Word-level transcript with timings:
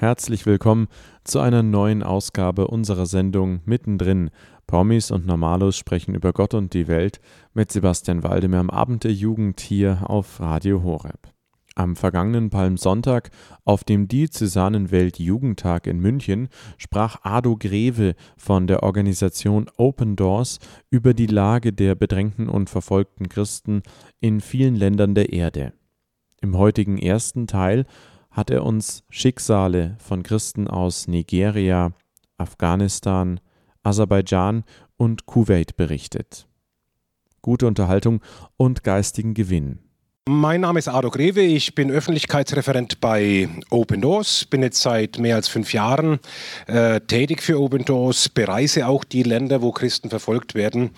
Herzlich 0.00 0.46
willkommen 0.46 0.88
zu 1.24 1.40
einer 1.40 1.62
neuen 1.62 2.02
Ausgabe 2.02 2.68
unserer 2.68 3.04
Sendung 3.04 3.60
Mittendrin. 3.66 4.30
Promis 4.66 5.10
und 5.10 5.26
Normalos 5.26 5.76
sprechen 5.76 6.14
über 6.14 6.32
Gott 6.32 6.54
und 6.54 6.72
die 6.72 6.88
Welt 6.88 7.20
mit 7.52 7.70
Sebastian 7.70 8.22
Waldemar 8.22 8.60
am 8.60 8.70
Abend 8.70 9.04
der 9.04 9.12
Jugend 9.12 9.60
hier 9.60 10.04
auf 10.08 10.40
Radio 10.40 10.82
Horeb. 10.82 11.18
Am 11.74 11.96
vergangenen 11.96 12.48
Palmsonntag 12.48 13.28
auf 13.66 13.84
dem 13.84 14.08
Diözesanen 14.08 14.90
Weltjugendtag 14.90 15.86
in 15.86 16.00
München 16.00 16.48
sprach 16.78 17.18
Ado 17.22 17.58
Greve 17.58 18.14
von 18.38 18.66
der 18.66 18.82
Organisation 18.82 19.70
Open 19.76 20.16
Doors 20.16 20.60
über 20.88 21.12
die 21.12 21.26
Lage 21.26 21.74
der 21.74 21.94
bedrängten 21.94 22.48
und 22.48 22.70
verfolgten 22.70 23.28
Christen 23.28 23.82
in 24.18 24.40
vielen 24.40 24.76
Ländern 24.76 25.14
der 25.14 25.34
Erde. 25.34 25.74
Im 26.40 26.56
heutigen 26.56 26.96
ersten 26.96 27.46
Teil 27.46 27.84
hat 28.30 28.50
er 28.50 28.64
uns 28.64 29.02
Schicksale 29.10 29.96
von 29.98 30.22
Christen 30.22 30.68
aus 30.68 31.08
Nigeria, 31.08 31.92
Afghanistan, 32.38 33.40
Aserbaidschan 33.82 34.64
und 34.96 35.26
Kuwait 35.26 35.76
berichtet. 35.76 36.46
Gute 37.42 37.66
Unterhaltung 37.66 38.20
und 38.56 38.84
geistigen 38.84 39.34
Gewinn. 39.34 39.89
Mein 40.28 40.60
Name 40.60 40.78
ist 40.78 40.86
Ado 40.86 41.10
Greve, 41.10 41.40
ich 41.40 41.74
bin 41.74 41.90
Öffentlichkeitsreferent 41.90 43.00
bei 43.00 43.48
Open 43.70 44.02
Doors, 44.02 44.44
bin 44.44 44.62
jetzt 44.62 44.82
seit 44.82 45.18
mehr 45.18 45.34
als 45.34 45.48
fünf 45.48 45.72
Jahren 45.72 46.20
äh, 46.66 47.00
tätig 47.00 47.42
für 47.42 47.58
Open 47.58 47.86
Doors, 47.86 48.28
bereise 48.28 48.86
auch 48.86 49.02
die 49.02 49.22
Länder, 49.22 49.62
wo 49.62 49.72
Christen 49.72 50.10
verfolgt 50.10 50.54
werden 50.54 50.90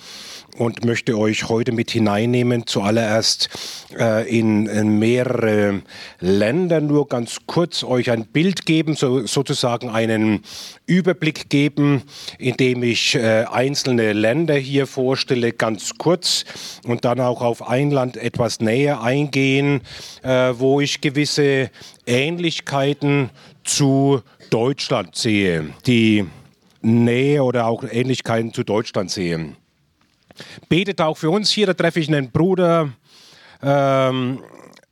und 0.58 0.84
möchte 0.84 1.16
euch 1.16 1.48
heute 1.48 1.72
mit 1.72 1.92
hineinnehmen, 1.92 2.66
zuallererst 2.66 3.48
äh, 3.96 4.28
in, 4.28 4.66
in, 4.66 4.98
mehrere 4.98 5.82
Länder, 6.20 6.80
nur 6.80 7.08
ganz 7.08 7.38
kurz 7.46 7.84
euch 7.84 8.10
ein 8.10 8.26
Bild 8.26 8.66
geben, 8.66 8.96
so, 8.96 9.26
sozusagen 9.26 9.88
einen 9.88 10.42
Überblick 10.86 11.48
geben, 11.48 12.02
indem 12.38 12.82
ich 12.82 13.14
äh, 13.14 13.44
einzelne 13.50 14.12
Länder 14.12 14.54
hier 14.56 14.86
vorstelle, 14.86 15.52
ganz 15.52 15.92
kurz 15.96 16.44
und 16.84 17.04
dann 17.04 17.20
auch 17.20 17.40
auf 17.40 17.66
ein 17.66 17.90
Land 17.90 18.16
etwas 18.16 18.60
näher 18.60 19.00
eingehen, 19.12 19.82
äh, 20.22 20.52
wo 20.56 20.80
ich 20.80 21.00
gewisse 21.00 21.70
Ähnlichkeiten 22.06 23.30
zu 23.64 24.22
Deutschland 24.50 25.16
sehe, 25.16 25.70
die 25.86 26.26
Nähe 26.80 27.42
oder 27.44 27.66
auch 27.66 27.84
Ähnlichkeiten 27.84 28.52
zu 28.52 28.64
Deutschland 28.64 29.10
sehe. 29.10 29.54
Betet 30.68 31.00
auch 31.00 31.16
für 31.16 31.30
uns 31.30 31.50
hier, 31.50 31.66
da 31.66 31.74
treffe 31.74 32.00
ich 32.00 32.08
einen 32.08 32.30
Bruder 32.30 32.90
ähm, 33.62 34.42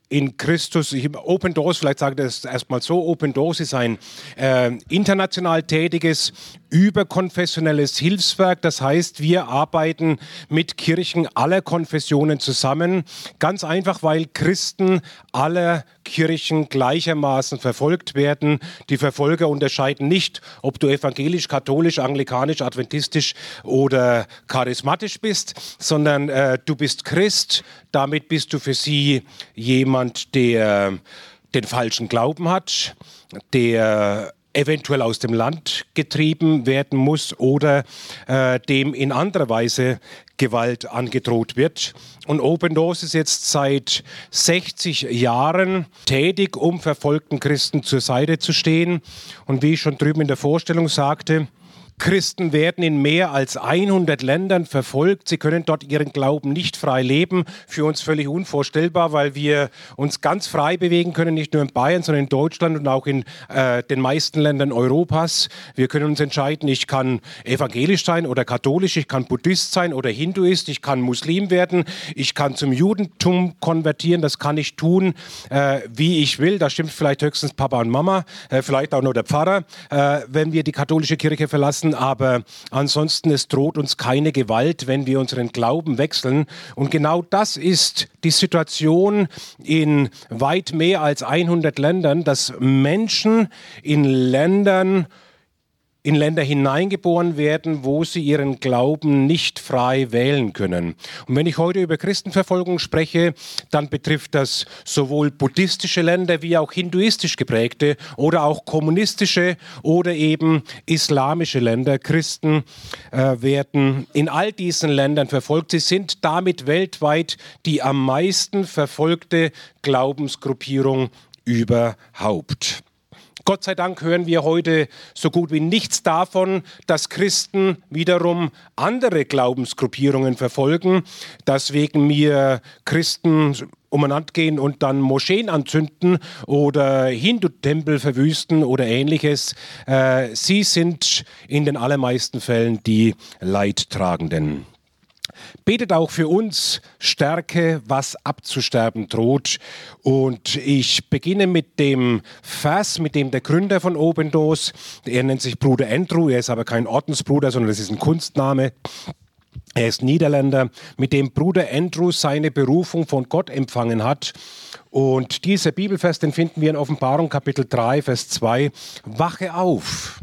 in 0.09 0.37
Christus. 0.37 0.95
Open 1.25 1.55
Doors, 1.55 1.79
vielleicht 1.79 1.99
sage 1.99 2.15
ich 2.23 2.27
das 2.27 2.45
erstmal 2.45 2.83
so, 2.83 3.03
Open 3.07 3.33
Doors 3.33 3.61
ist 3.61 3.75
ein 3.75 3.99
äh, 4.37 4.73
international 4.89 5.63
tätiges 5.63 6.33
überkonfessionelles 6.71 7.99
Hilfswerk. 7.99 8.63
Das 8.63 8.81
heißt, 8.81 9.21
wir 9.21 9.49
arbeiten 9.49 10.19
mit 10.49 10.77
Kirchen 10.77 11.29
aller 11.37 11.63
Konfessionen 11.63 12.41
zusammen. 12.41 13.05
Ganz 13.39 13.65
einfach, 13.65 14.03
weil 14.03 14.27
Christen 14.33 15.01
aller 15.33 15.85
Kirchen 16.05 16.69
gleichermaßen 16.69 17.59
verfolgt 17.59 18.15
werden. 18.15 18.61
Die 18.89 18.97
Verfolger 18.97 19.49
unterscheiden 19.49 20.09
nicht, 20.09 20.41
ob 20.63 20.81
du 20.81 20.89
evangelisch, 20.89 21.49
katholisch, 21.49 21.99
anglikanisch, 21.99 22.63
adventistisch 22.63 23.35
oder 23.63 24.27
charismatisch 24.47 25.21
bist, 25.21 25.55
sondern 25.79 26.29
äh, 26.29 26.59
du 26.65 26.77
bist 26.77 27.05
Christ. 27.05 27.65
Damit 27.93 28.29
bist 28.29 28.53
du 28.53 28.59
für 28.59 28.75
sie 28.75 29.23
jemand, 29.55 30.35
der 30.35 30.99
den 31.55 31.65
falschen 31.65 32.09
Glauben 32.09 32.49
hat, 32.49 32.95
der 33.53 34.33
eventuell 34.53 35.03
aus 35.03 35.19
dem 35.19 35.33
Land 35.33 35.87
getrieben 35.95 36.67
werden 36.67 36.99
muss 36.99 37.39
oder 37.39 37.85
äh, 38.27 38.59
dem 38.61 38.95
in 38.95 39.13
anderer 39.13 39.49
Weise 39.49 40.01
Gewalt 40.37 40.91
angedroht 40.91 41.57
wird. 41.57 41.95
Und 42.27 42.41
Open 42.41 42.75
Doors 42.75 43.03
ist 43.03 43.13
jetzt 43.13 43.51
seit 43.51 44.03
60 44.31 45.03
Jahren 45.03 45.87
tätig, 46.07 46.57
um 46.57 46.81
verfolgten 46.81 47.41
Christen 47.41 47.83
zur 47.83 48.01
Seite 48.01 48.39
zu 48.39 48.53
stehen. 48.53 49.03
Und 49.47 49.63
wie 49.63 49.75
ich 49.75 49.81
schon 49.81 49.99
drüben 49.99 50.23
in 50.23 50.29
der 50.29 50.37
Vorstellung 50.37 50.89
sagte, 50.89 51.49
Christen 52.01 52.55
werden 52.55 52.83
in 52.83 53.03
mehr 53.03 53.31
als 53.31 53.59
100 53.59 54.23
Ländern 54.23 54.65
verfolgt. 54.65 55.29
Sie 55.29 55.37
können 55.37 55.67
dort 55.67 55.85
ihren 55.85 56.13
Glauben 56.13 56.51
nicht 56.51 56.79
frei 56.79 57.03
leben. 57.03 57.45
Für 57.67 57.85
uns 57.85 58.01
völlig 58.01 58.27
unvorstellbar, 58.27 59.13
weil 59.13 59.35
wir 59.35 59.69
uns 59.97 60.23
ganz 60.23 60.47
frei 60.47 60.79
bewegen 60.79 61.13
können, 61.13 61.35
nicht 61.35 61.53
nur 61.53 61.61
in 61.61 61.69
Bayern, 61.69 62.03
sondern 62.03 62.25
in 62.25 62.31
Deutschland 62.31 62.79
und 62.79 62.89
auch 62.89 63.07
in 63.07 63.25
äh, 63.51 63.83
den 63.83 64.01
meisten 64.01 64.41
Ländern 64.41 64.73
Europas. 64.73 65.51
Wir 65.75 65.89
können 65.89 66.07
uns 66.07 66.21
entscheiden, 66.21 66.71
ich 66.71 66.87
kann 66.87 67.21
evangelisch 67.45 68.03
sein 68.03 68.27
oder 68.27 68.47
katholisch, 68.47 68.97
ich 68.97 69.07
kann 69.07 69.27
Buddhist 69.27 69.73
sein 69.73 69.93
oder 69.93 70.09
Hinduist, 70.09 70.71
ich 70.71 70.81
kann 70.81 71.03
Muslim 71.03 71.51
werden, 71.51 71.85
ich 72.15 72.35
kann 72.35 72.57
zum 72.57 72.73
Judentum 72.73 73.57
konvertieren, 73.61 74.23
das 74.23 74.39
kann 74.39 74.57
ich 74.57 74.75
tun, 74.75 75.13
äh, 75.51 75.81
wie 75.93 76.23
ich 76.23 76.39
will. 76.39 76.59
Da 76.59 76.71
stimmt 76.71 76.93
vielleicht 76.93 77.21
höchstens 77.21 77.53
Papa 77.53 77.79
und 77.79 77.91
Mama, 77.91 78.25
äh, 78.49 78.63
vielleicht 78.63 78.95
auch 78.95 79.03
nur 79.03 79.13
der 79.13 79.25
Pfarrer, 79.25 79.65
äh, 79.91 80.21
wenn 80.29 80.55
wir 80.55 80.63
die 80.63 80.73
katholische 80.73 81.19
Kirche 81.19 81.47
verlassen 81.47 81.90
lassen, 81.91 81.95
aber 81.95 82.43
ansonsten 82.71 83.31
es 83.31 83.49
droht 83.49 83.79
uns 83.79 83.97
keine 83.97 84.33
Gewalt, 84.33 84.87
wenn 84.87 85.07
wir 85.07 85.21
unseren 85.21 85.49
Glauben 85.49 85.99
wechseln. 85.99 86.47
Und 86.75 86.91
genau 86.91 87.23
das 87.23 87.57
ist 87.57 88.09
die 88.25 88.31
Situation 88.31 89.29
in 89.63 90.11
weit 90.29 90.73
mehr 90.73 91.03
als 91.03 91.23
100 91.23 91.79
Ländern, 91.79 92.25
dass 92.25 92.53
Menschen 92.59 93.49
in 93.83 94.05
Ländern 94.05 95.07
in 96.03 96.15
Länder 96.15 96.43
hineingeboren 96.43 97.37
werden, 97.37 97.85
wo 97.85 98.05
sie 98.05 98.23
ihren 98.23 98.61
Glauben 98.61 99.27
nicht 99.27 99.59
frei 99.59 100.13
wählen 100.13 100.53
können. 100.53 100.95
Und 101.27 101.37
wenn 101.37 101.47
ich 101.47 101.59
heute 101.59 101.81
über 101.81 101.97
Christenverfolgung 101.97 102.79
spreche, 102.79 103.35
dann 103.71 103.89
betrifft 103.89 104.35
das 104.35 104.65
sowohl 104.85 105.31
buddhistische 105.31 106.03
Länder 106.03 106.43
wie 106.43 106.57
auch 106.57 106.73
hinduistisch 106.73 107.37
geprägte 107.37 107.97
oder 108.17 108.45
auch 108.45 108.65
kommunistische 108.65 109.57
oder 109.83 110.15
eben 110.15 110.63
islamische 110.87 111.59
Länder. 111.59 111.99
Christen 111.99 112.65
äh, 113.13 113.37
werden 113.41 114.07
in 114.13 114.29
all 114.29 114.53
diesen 114.53 114.91
Ländern 114.91 115.29
verfolgt. 115.29 115.73
Sie 115.73 115.79
sind 115.81 116.25
damit 116.25 116.67
weltweit 116.67 117.37
die 117.67 117.83
am 117.83 118.05
meisten 118.05 118.65
verfolgte 118.65 119.53
Glaubensgruppierung 119.83 121.11
überhaupt. 121.45 122.83
Gott 123.45 123.65
sei 123.65 123.75
Dank 123.75 124.03
hören 124.03 124.27
wir 124.27 124.43
heute 124.43 124.89
so 125.15 125.31
gut 125.31 125.51
wie 125.51 125.61
nichts 125.61 126.03
davon, 126.03 126.63
dass 126.87 127.09
Christen 127.09 127.79
wiederum 127.89 128.51
andere 128.77 129.25
Glaubensgruppierungen 129.25 130.37
verfolgen, 130.37 131.03
dass 131.45 131.73
wegen 131.73 132.07
mir 132.07 132.61
Christen 132.85 133.57
umeinander 133.89 134.33
gehen 134.33 134.59
und 134.59 134.83
dann 134.83 135.01
Moscheen 135.01 135.49
anzünden 135.49 136.19
oder 136.47 137.07
Hindu-Tempel 137.07 137.99
verwüsten 137.99 138.63
oder 138.63 138.87
ähnliches. 138.87 139.55
Äh, 139.87 140.35
sie 140.35 140.63
sind 140.63 141.25
in 141.49 141.65
den 141.65 141.77
allermeisten 141.77 142.41
Fällen 142.41 142.83
die 142.85 143.15
Leidtragenden. 143.41 144.65
Betet 145.65 145.93
auch 145.93 146.11
für 146.11 146.29
uns 146.29 146.81
Stärke, 146.99 147.83
was 147.87 148.17
abzusterben 148.25 149.09
droht. 149.09 149.59
Und 150.03 150.57
ich 150.57 151.11
beginne 151.11 151.47
mit 151.47 151.79
dem 151.79 152.23
Vers, 152.43 152.99
mit 152.99 153.15
dem 153.15 153.31
der 153.31 153.41
Gründer 153.41 153.81
von 153.81 153.97
Open 153.97 154.31
Doors, 154.31 154.73
er 155.05 155.23
nennt 155.23 155.43
sich 155.43 155.59
Bruder 155.59 155.89
Andrew, 155.89 156.29
er 156.29 156.39
ist 156.39 156.51
aber 156.51 156.65
kein 156.65 156.87
Ordensbruder, 156.87 157.51
sondern 157.51 157.69
das 157.69 157.79
ist 157.79 157.91
ein 157.91 157.99
Kunstname. 157.99 158.73
Er 159.75 159.87
ist 159.87 160.03
Niederländer, 160.03 160.71
mit 160.97 161.13
dem 161.13 161.31
Bruder 161.31 161.69
Andrew 161.73 162.11
seine 162.11 162.51
Berufung 162.51 163.07
von 163.07 163.29
Gott 163.29 163.51
empfangen 163.51 164.03
hat. 164.03 164.33
Und 164.91 165.45
dieser 165.45 165.71
Bibelvers, 165.71 166.19
den 166.19 166.33
finden 166.33 166.61
wir 166.61 166.71
in 166.71 166.77
Offenbarung 166.77 167.29
Kapitel 167.29 167.65
3, 167.69 168.03
Vers 168.03 168.29
2. 168.31 168.73
Wache 169.05 169.55
auf 169.55 170.23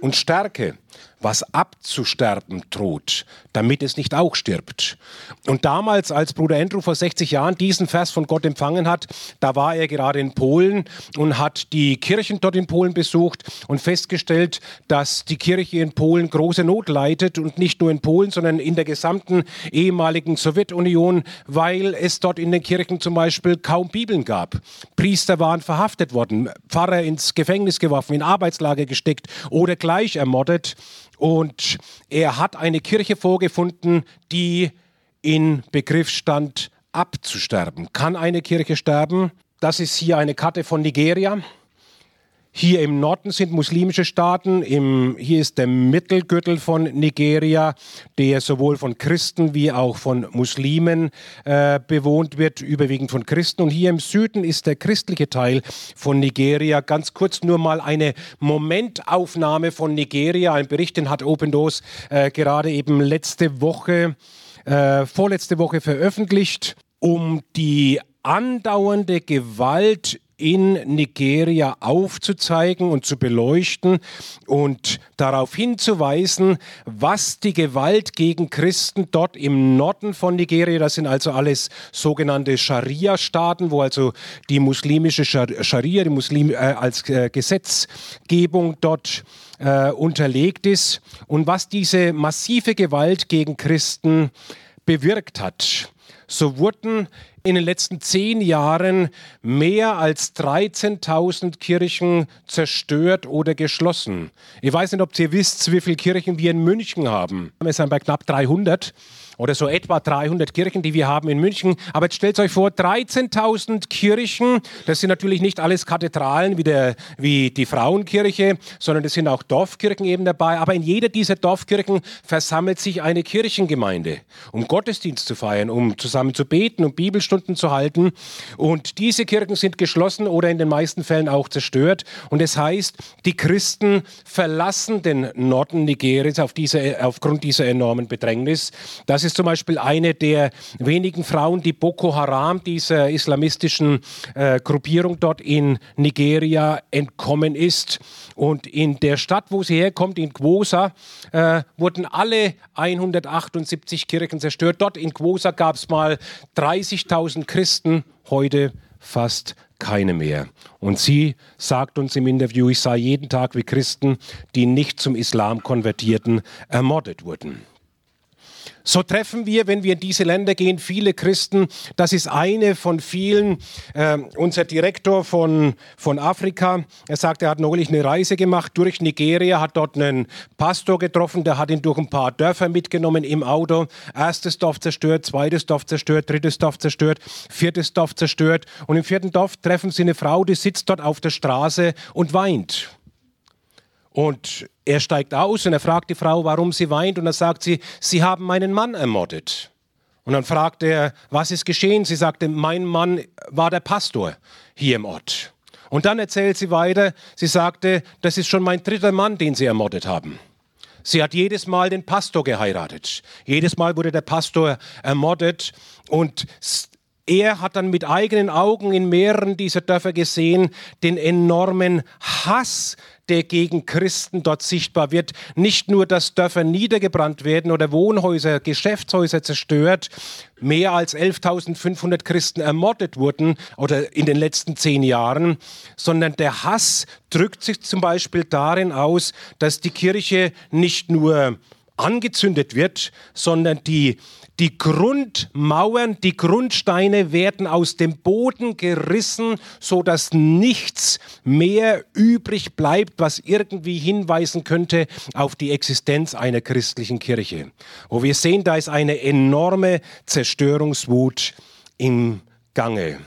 und 0.00 0.14
stärke 0.14 0.78
was 1.20 1.42
abzusterben 1.54 2.62
droht, 2.70 3.24
damit 3.52 3.82
es 3.82 3.96
nicht 3.96 4.14
auch 4.14 4.34
stirbt. 4.34 4.98
Und 5.46 5.64
damals, 5.64 6.12
als 6.12 6.34
Bruder 6.34 6.56
Andrew 6.56 6.80
vor 6.80 6.94
60 6.94 7.30
Jahren 7.30 7.56
diesen 7.56 7.86
Vers 7.86 8.10
von 8.10 8.26
Gott 8.26 8.44
empfangen 8.44 8.86
hat, 8.86 9.06
da 9.40 9.56
war 9.56 9.74
er 9.74 9.88
gerade 9.88 10.20
in 10.20 10.34
Polen 10.34 10.84
und 11.16 11.38
hat 11.38 11.72
die 11.72 11.96
Kirchen 11.96 12.40
dort 12.40 12.54
in 12.54 12.66
Polen 12.66 12.92
besucht 12.92 13.44
und 13.66 13.80
festgestellt, 13.80 14.60
dass 14.88 15.24
die 15.24 15.36
Kirche 15.36 15.78
in 15.78 15.92
Polen 15.92 16.28
große 16.28 16.64
Not 16.64 16.88
leidet 16.88 17.38
und 17.38 17.58
nicht 17.58 17.80
nur 17.80 17.90
in 17.90 18.00
Polen, 18.00 18.30
sondern 18.30 18.58
in 18.58 18.74
der 18.74 18.84
gesamten 18.84 19.44
ehemaligen 19.72 20.36
Sowjetunion, 20.36 21.24
weil 21.46 21.94
es 21.94 22.20
dort 22.20 22.38
in 22.38 22.52
den 22.52 22.62
Kirchen 22.62 23.00
zum 23.00 23.14
Beispiel 23.14 23.56
kaum 23.56 23.88
Bibeln 23.88 24.24
gab. 24.24 24.60
Priester 24.96 25.38
waren 25.38 25.62
verhaftet 25.62 26.12
worden, 26.12 26.50
Pfarrer 26.68 27.02
ins 27.02 27.34
Gefängnis 27.34 27.80
geworfen, 27.80 28.14
in 28.14 28.22
Arbeitslager 28.22 28.84
gesteckt 28.86 29.28
oder 29.50 29.76
gleich 29.76 30.16
ermordet. 30.16 30.76
Und 31.16 31.78
er 32.08 32.38
hat 32.38 32.56
eine 32.56 32.80
Kirche 32.80 33.16
vorgefunden, 33.16 34.04
die 34.32 34.70
in 35.22 35.62
Begriff 35.72 36.08
stand, 36.08 36.70
abzusterben. 36.92 37.92
Kann 37.92 38.16
eine 38.16 38.42
Kirche 38.42 38.76
sterben? 38.76 39.32
Das 39.60 39.80
ist 39.80 39.96
hier 39.96 40.18
eine 40.18 40.34
Karte 40.34 40.64
von 40.64 40.82
Nigeria. 40.82 41.38
Hier 42.58 42.80
im 42.80 43.00
Norden 43.00 43.32
sind 43.32 43.52
muslimische 43.52 44.06
Staaten. 44.06 44.62
Im, 44.62 45.16
hier 45.18 45.42
ist 45.42 45.58
der 45.58 45.66
Mittelgürtel 45.66 46.56
von 46.56 46.84
Nigeria, 46.84 47.74
der 48.16 48.40
sowohl 48.40 48.78
von 48.78 48.96
Christen 48.96 49.52
wie 49.52 49.70
auch 49.70 49.98
von 49.98 50.26
Muslimen 50.30 51.10
äh, 51.44 51.78
bewohnt 51.86 52.38
wird, 52.38 52.62
überwiegend 52.62 53.10
von 53.10 53.26
Christen. 53.26 53.60
Und 53.60 53.68
hier 53.68 53.90
im 53.90 53.98
Süden 53.98 54.42
ist 54.42 54.66
der 54.66 54.74
christliche 54.74 55.28
Teil 55.28 55.60
von 55.94 56.18
Nigeria. 56.18 56.80
Ganz 56.80 57.12
kurz 57.12 57.42
nur 57.42 57.58
mal 57.58 57.78
eine 57.78 58.14
Momentaufnahme 58.38 59.70
von 59.70 59.92
Nigeria. 59.92 60.54
Ein 60.54 60.66
Bericht, 60.66 60.96
den 60.96 61.10
hat 61.10 61.22
Open 61.22 61.50
Doors 61.50 61.82
äh, 62.08 62.30
gerade 62.30 62.70
eben 62.70 63.02
letzte 63.02 63.60
Woche, 63.60 64.16
äh, 64.64 65.04
vorletzte 65.04 65.58
Woche 65.58 65.82
veröffentlicht, 65.82 66.74
um 67.00 67.42
die 67.54 68.00
andauernde 68.22 69.20
Gewalt 69.20 70.18
in 70.38 70.74
Nigeria 70.94 71.76
aufzuzeigen 71.80 72.90
und 72.90 73.06
zu 73.06 73.16
beleuchten 73.16 74.00
und 74.46 75.00
darauf 75.16 75.54
hinzuweisen, 75.54 76.58
was 76.84 77.40
die 77.40 77.54
Gewalt 77.54 78.14
gegen 78.14 78.50
Christen 78.50 79.08
dort 79.10 79.36
im 79.36 79.76
Norden 79.76 80.12
von 80.12 80.36
Nigeria, 80.36 80.78
das 80.78 80.94
sind 80.94 81.06
also 81.06 81.32
alles 81.32 81.70
sogenannte 81.90 82.58
Scharia-Staaten, 82.58 83.70
wo 83.70 83.80
also 83.80 84.12
die 84.50 84.60
muslimische 84.60 85.24
Scharia, 85.24 86.04
die 86.04 86.10
Muslim, 86.10 86.50
äh, 86.50 86.56
als 86.56 87.08
äh, 87.08 87.30
Gesetzgebung 87.30 88.76
dort 88.80 89.24
äh, 89.58 89.90
unterlegt 89.90 90.66
ist 90.66 91.00
und 91.26 91.46
was 91.46 91.68
diese 91.68 92.12
massive 92.12 92.74
Gewalt 92.74 93.28
gegen 93.28 93.56
Christen 93.56 94.30
bewirkt 94.84 95.40
hat. 95.40 95.90
So 96.28 96.58
wurden 96.58 97.08
in 97.46 97.54
den 97.54 97.64
letzten 97.64 98.00
zehn 98.00 98.40
Jahren 98.40 99.08
mehr 99.40 99.98
als 99.98 100.34
13.000 100.34 101.58
Kirchen 101.58 102.26
zerstört 102.46 103.26
oder 103.26 103.54
geschlossen. 103.54 104.32
Ich 104.62 104.72
weiß 104.72 104.92
nicht, 104.92 105.00
ob 105.00 105.16
ihr 105.18 105.30
wisst, 105.30 105.70
wie 105.70 105.80
viele 105.80 105.96
Kirchen 105.96 106.38
wir 106.38 106.50
in 106.50 106.64
München 106.64 107.08
haben. 107.08 107.52
Wir 107.62 107.72
sind 107.72 107.88
bei 107.88 108.00
knapp 108.00 108.26
300 108.26 108.92
oder 109.38 109.54
so 109.54 109.68
etwa 109.68 110.00
300 110.00 110.54
Kirchen, 110.54 110.82
die 110.82 110.94
wir 110.94 111.06
haben 111.06 111.28
in 111.28 111.38
München. 111.38 111.76
Aber 111.92 112.06
jetzt 112.06 112.16
stellt 112.16 112.38
euch 112.38 112.50
vor, 112.50 112.70
13.000 112.70 113.88
Kirchen, 113.88 114.60
das 114.86 115.00
sind 115.00 115.08
natürlich 115.08 115.40
nicht 115.40 115.60
alles 115.60 115.86
Kathedralen 115.86 116.56
wie, 116.56 116.64
der, 116.64 116.96
wie 117.18 117.50
die 117.50 117.66
Frauenkirche, 117.66 118.58
sondern 118.78 119.02
das 119.02 119.12
sind 119.12 119.28
auch 119.28 119.42
Dorfkirchen 119.42 120.06
eben 120.06 120.24
dabei. 120.24 120.58
Aber 120.58 120.74
in 120.74 120.82
jeder 120.82 121.08
dieser 121.08 121.36
Dorfkirchen 121.36 122.00
versammelt 122.24 122.80
sich 122.80 123.02
eine 123.02 123.22
Kirchengemeinde, 123.22 124.20
um 124.52 124.66
Gottesdienst 124.66 125.26
zu 125.26 125.34
feiern, 125.34 125.70
um 125.70 125.98
zusammen 125.98 126.34
zu 126.34 126.44
beten, 126.44 126.84
um 126.84 126.94
Bibelstunden 126.94 127.35
zu 127.44 127.70
halten. 127.70 128.12
Und 128.56 128.98
diese 128.98 129.26
Kirchen 129.26 129.56
sind 129.56 129.78
geschlossen 129.78 130.26
oder 130.26 130.50
in 130.50 130.58
den 130.58 130.68
meisten 130.68 131.04
Fällen 131.04 131.28
auch 131.28 131.48
zerstört. 131.48 132.04
Und 132.30 132.40
das 132.40 132.56
heißt, 132.56 132.96
die 133.24 133.36
Christen 133.36 134.02
verlassen 134.24 135.02
den 135.02 135.30
Norden 135.34 135.84
Nigerias 135.84 136.38
auf 136.38 136.52
diese, 136.52 137.04
aufgrund 137.04 137.44
dieser 137.44 137.66
enormen 137.66 138.08
Bedrängnis. 138.08 138.72
Das 139.06 139.24
ist 139.24 139.36
zum 139.36 139.46
Beispiel 139.46 139.78
eine 139.78 140.14
der 140.14 140.50
wenigen 140.78 141.24
Frauen, 141.24 141.60
die 141.62 141.72
Boko 141.72 142.14
Haram, 142.14 142.62
dieser 142.64 143.10
islamistischen 143.10 144.00
äh, 144.34 144.60
Gruppierung 144.60 145.20
dort 145.20 145.40
in 145.40 145.78
Nigeria, 145.96 146.80
entkommen 146.90 147.54
ist. 147.54 147.98
Und 148.34 148.66
in 148.66 149.00
der 149.00 149.16
Stadt, 149.16 149.46
wo 149.50 149.62
sie 149.62 149.76
herkommt, 149.76 150.18
in 150.18 150.30
Gwosa, 150.30 150.92
äh, 151.32 151.62
wurden 151.76 152.06
alle 152.06 152.54
178 152.74 154.06
Kirchen 154.06 154.40
zerstört. 154.40 154.76
Dort 154.78 154.96
in 154.96 155.10
Gwosa 155.10 155.50
gab 155.50 155.76
es 155.76 155.88
mal 155.88 156.18
30.000 156.56 157.06
Christen, 157.46 158.04
heute 158.30 158.72
fast 158.98 159.56
keine 159.78 160.14
mehr. 160.14 160.48
Und 160.80 160.98
sie 160.98 161.36
sagt 161.58 161.98
uns 161.98 162.16
im 162.16 162.26
Interview, 162.26 162.70
ich 162.70 162.80
sah 162.80 162.94
jeden 162.94 163.28
Tag, 163.28 163.54
wie 163.54 163.62
Christen, 163.62 164.18
die 164.54 164.66
nicht 164.66 165.00
zum 165.00 165.16
Islam 165.16 165.62
konvertierten, 165.62 166.42
ermordet 166.68 167.24
wurden. 167.24 167.62
So 168.88 169.02
treffen 169.02 169.46
wir, 169.46 169.66
wenn 169.66 169.82
wir 169.82 169.94
in 169.94 170.00
diese 170.00 170.22
Länder 170.22 170.54
gehen, 170.54 170.78
viele 170.78 171.12
Christen. 171.12 171.66
Das 171.96 172.12
ist 172.12 172.28
eine 172.28 172.76
von 172.76 173.00
vielen. 173.00 173.58
Äh, 173.94 174.18
unser 174.36 174.64
Direktor 174.64 175.24
von, 175.24 175.74
von 175.96 176.20
Afrika, 176.20 176.84
er 177.08 177.16
sagt, 177.16 177.42
er 177.42 177.50
hat 177.50 177.58
neulich 177.58 177.88
eine 177.88 178.04
Reise 178.04 178.36
gemacht 178.36 178.72
durch 178.74 179.00
Nigeria, 179.00 179.60
hat 179.60 179.76
dort 179.76 179.96
einen 179.96 180.28
Pastor 180.56 181.00
getroffen, 181.00 181.42
der 181.42 181.58
hat 181.58 181.72
ihn 181.72 181.82
durch 181.82 181.98
ein 181.98 182.08
paar 182.08 182.30
Dörfer 182.30 182.68
mitgenommen 182.68 183.24
im 183.24 183.42
Auto. 183.42 183.86
Erstes 184.14 184.56
Dorf 184.56 184.78
zerstört, 184.78 185.26
zweites 185.26 185.66
Dorf 185.66 185.84
zerstört, 185.84 186.30
drittes 186.30 186.58
Dorf 186.58 186.78
zerstört, 186.78 187.18
viertes 187.50 187.92
Dorf 187.92 188.14
zerstört. 188.14 188.66
Und 188.86 188.96
im 188.96 189.02
vierten 189.02 189.32
Dorf 189.32 189.56
treffen 189.56 189.90
sie 189.90 190.02
eine 190.02 190.14
Frau, 190.14 190.44
die 190.44 190.54
sitzt 190.54 190.88
dort 190.88 191.00
auf 191.00 191.20
der 191.20 191.30
Straße 191.30 191.92
und 192.14 192.32
weint. 192.32 192.95
Und 194.16 194.66
er 194.86 194.98
steigt 195.00 195.34
aus 195.34 195.66
und 195.66 195.74
er 195.74 195.80
fragt 195.80 196.08
die 196.08 196.14
Frau, 196.14 196.42
warum 196.42 196.72
sie 196.72 196.88
weint. 196.88 197.18
Und 197.18 197.26
dann 197.26 197.34
sagt 197.34 197.62
sie, 197.62 197.80
sie 198.00 198.22
haben 198.22 198.46
meinen 198.46 198.72
Mann 198.72 198.94
ermordet. 198.94 199.70
Und 200.24 200.32
dann 200.32 200.42
fragt 200.42 200.82
er, 200.82 201.12
was 201.28 201.50
ist 201.50 201.66
geschehen? 201.66 202.06
Sie 202.06 202.16
sagte, 202.16 202.48
mein 202.48 202.86
Mann 202.86 203.20
war 203.48 203.68
der 203.68 203.80
Pastor 203.80 204.38
hier 204.74 204.96
im 204.96 205.04
Ort. 205.04 205.52
Und 205.90 206.06
dann 206.06 206.18
erzählt 206.18 206.56
sie 206.56 206.70
weiter, 206.70 207.12
sie 207.34 207.46
sagte, 207.46 208.02
das 208.22 208.38
ist 208.38 208.46
schon 208.48 208.62
mein 208.62 208.82
dritter 208.82 209.12
Mann, 209.12 209.36
den 209.36 209.54
sie 209.54 209.66
ermordet 209.66 210.06
haben. 210.06 210.38
Sie 211.02 211.22
hat 211.22 211.34
jedes 211.34 211.66
Mal 211.66 211.90
den 211.90 212.06
Pastor 212.06 212.42
geheiratet. 212.42 213.22
Jedes 213.44 213.76
Mal 213.76 213.98
wurde 213.98 214.12
der 214.12 214.22
Pastor 214.22 214.78
ermordet. 215.02 215.72
Und 216.08 216.46
er 217.26 217.60
hat 217.60 217.76
dann 217.76 217.90
mit 217.90 218.08
eigenen 218.08 218.48
Augen 218.48 218.92
in 218.92 219.08
mehreren 219.08 219.56
dieser 219.56 219.80
Dörfer 219.80 220.12
gesehen, 220.12 220.70
den 221.02 221.16
enormen 221.16 222.02
Hass, 222.20 222.96
der 223.28 223.42
gegen 223.42 223.84
Christen 223.86 224.44
dort 224.44 224.62
sichtbar 224.62 225.10
wird. 225.10 225.32
Nicht 225.56 225.90
nur, 225.90 226.06
dass 226.06 226.34
Dörfer 226.34 226.62
niedergebrannt 226.62 227.44
werden 227.44 227.72
oder 227.72 227.90
Wohnhäuser, 227.90 228.60
Geschäftshäuser 228.60 229.42
zerstört, 229.42 230.08
mehr 230.60 230.92
als 230.92 231.16
11.500 231.16 232.22
Christen 232.22 232.60
ermordet 232.60 233.16
wurden 233.16 233.56
oder 233.76 234.14
in 234.14 234.26
den 234.26 234.36
letzten 234.36 234.76
zehn 234.76 235.02
Jahren, 235.02 235.58
sondern 235.96 236.36
der 236.36 236.62
Hass 236.62 237.06
drückt 237.30 237.64
sich 237.64 237.80
zum 237.80 238.00
Beispiel 238.00 238.44
darin 238.44 238.92
aus, 238.92 239.32
dass 239.58 239.80
die 239.80 239.90
Kirche 239.90 240.52
nicht 240.70 241.10
nur 241.10 241.58
angezündet 241.96 242.74
wird, 242.74 243.12
sondern 243.34 243.82
die 243.84 244.18
die 244.58 244.78
Grundmauern, 244.78 246.18
die 246.22 246.36
Grundsteine 246.36 247.32
werden 247.32 247.66
aus 247.66 247.96
dem 247.96 248.16
Boden 248.16 248.76
gerissen, 248.76 249.56
so 249.80 250.02
dass 250.02 250.32
nichts 250.32 251.18
mehr 251.44 252.04
übrig 252.14 252.74
bleibt, 252.74 253.14
was 253.18 253.38
irgendwie 253.38 253.98
hinweisen 253.98 254.64
könnte 254.64 255.06
auf 255.34 255.56
die 255.56 255.72
Existenz 255.72 256.34
einer 256.34 256.62
christlichen 256.62 257.18
Kirche. 257.18 257.70
Wo 258.08 258.22
wir 258.22 258.34
sehen, 258.34 258.64
da 258.64 258.76
ist 258.76 258.88
eine 258.88 259.20
enorme 259.20 260.00
Zerstörungswut 260.24 261.52
im 261.98 262.40
Gange. 262.72 263.18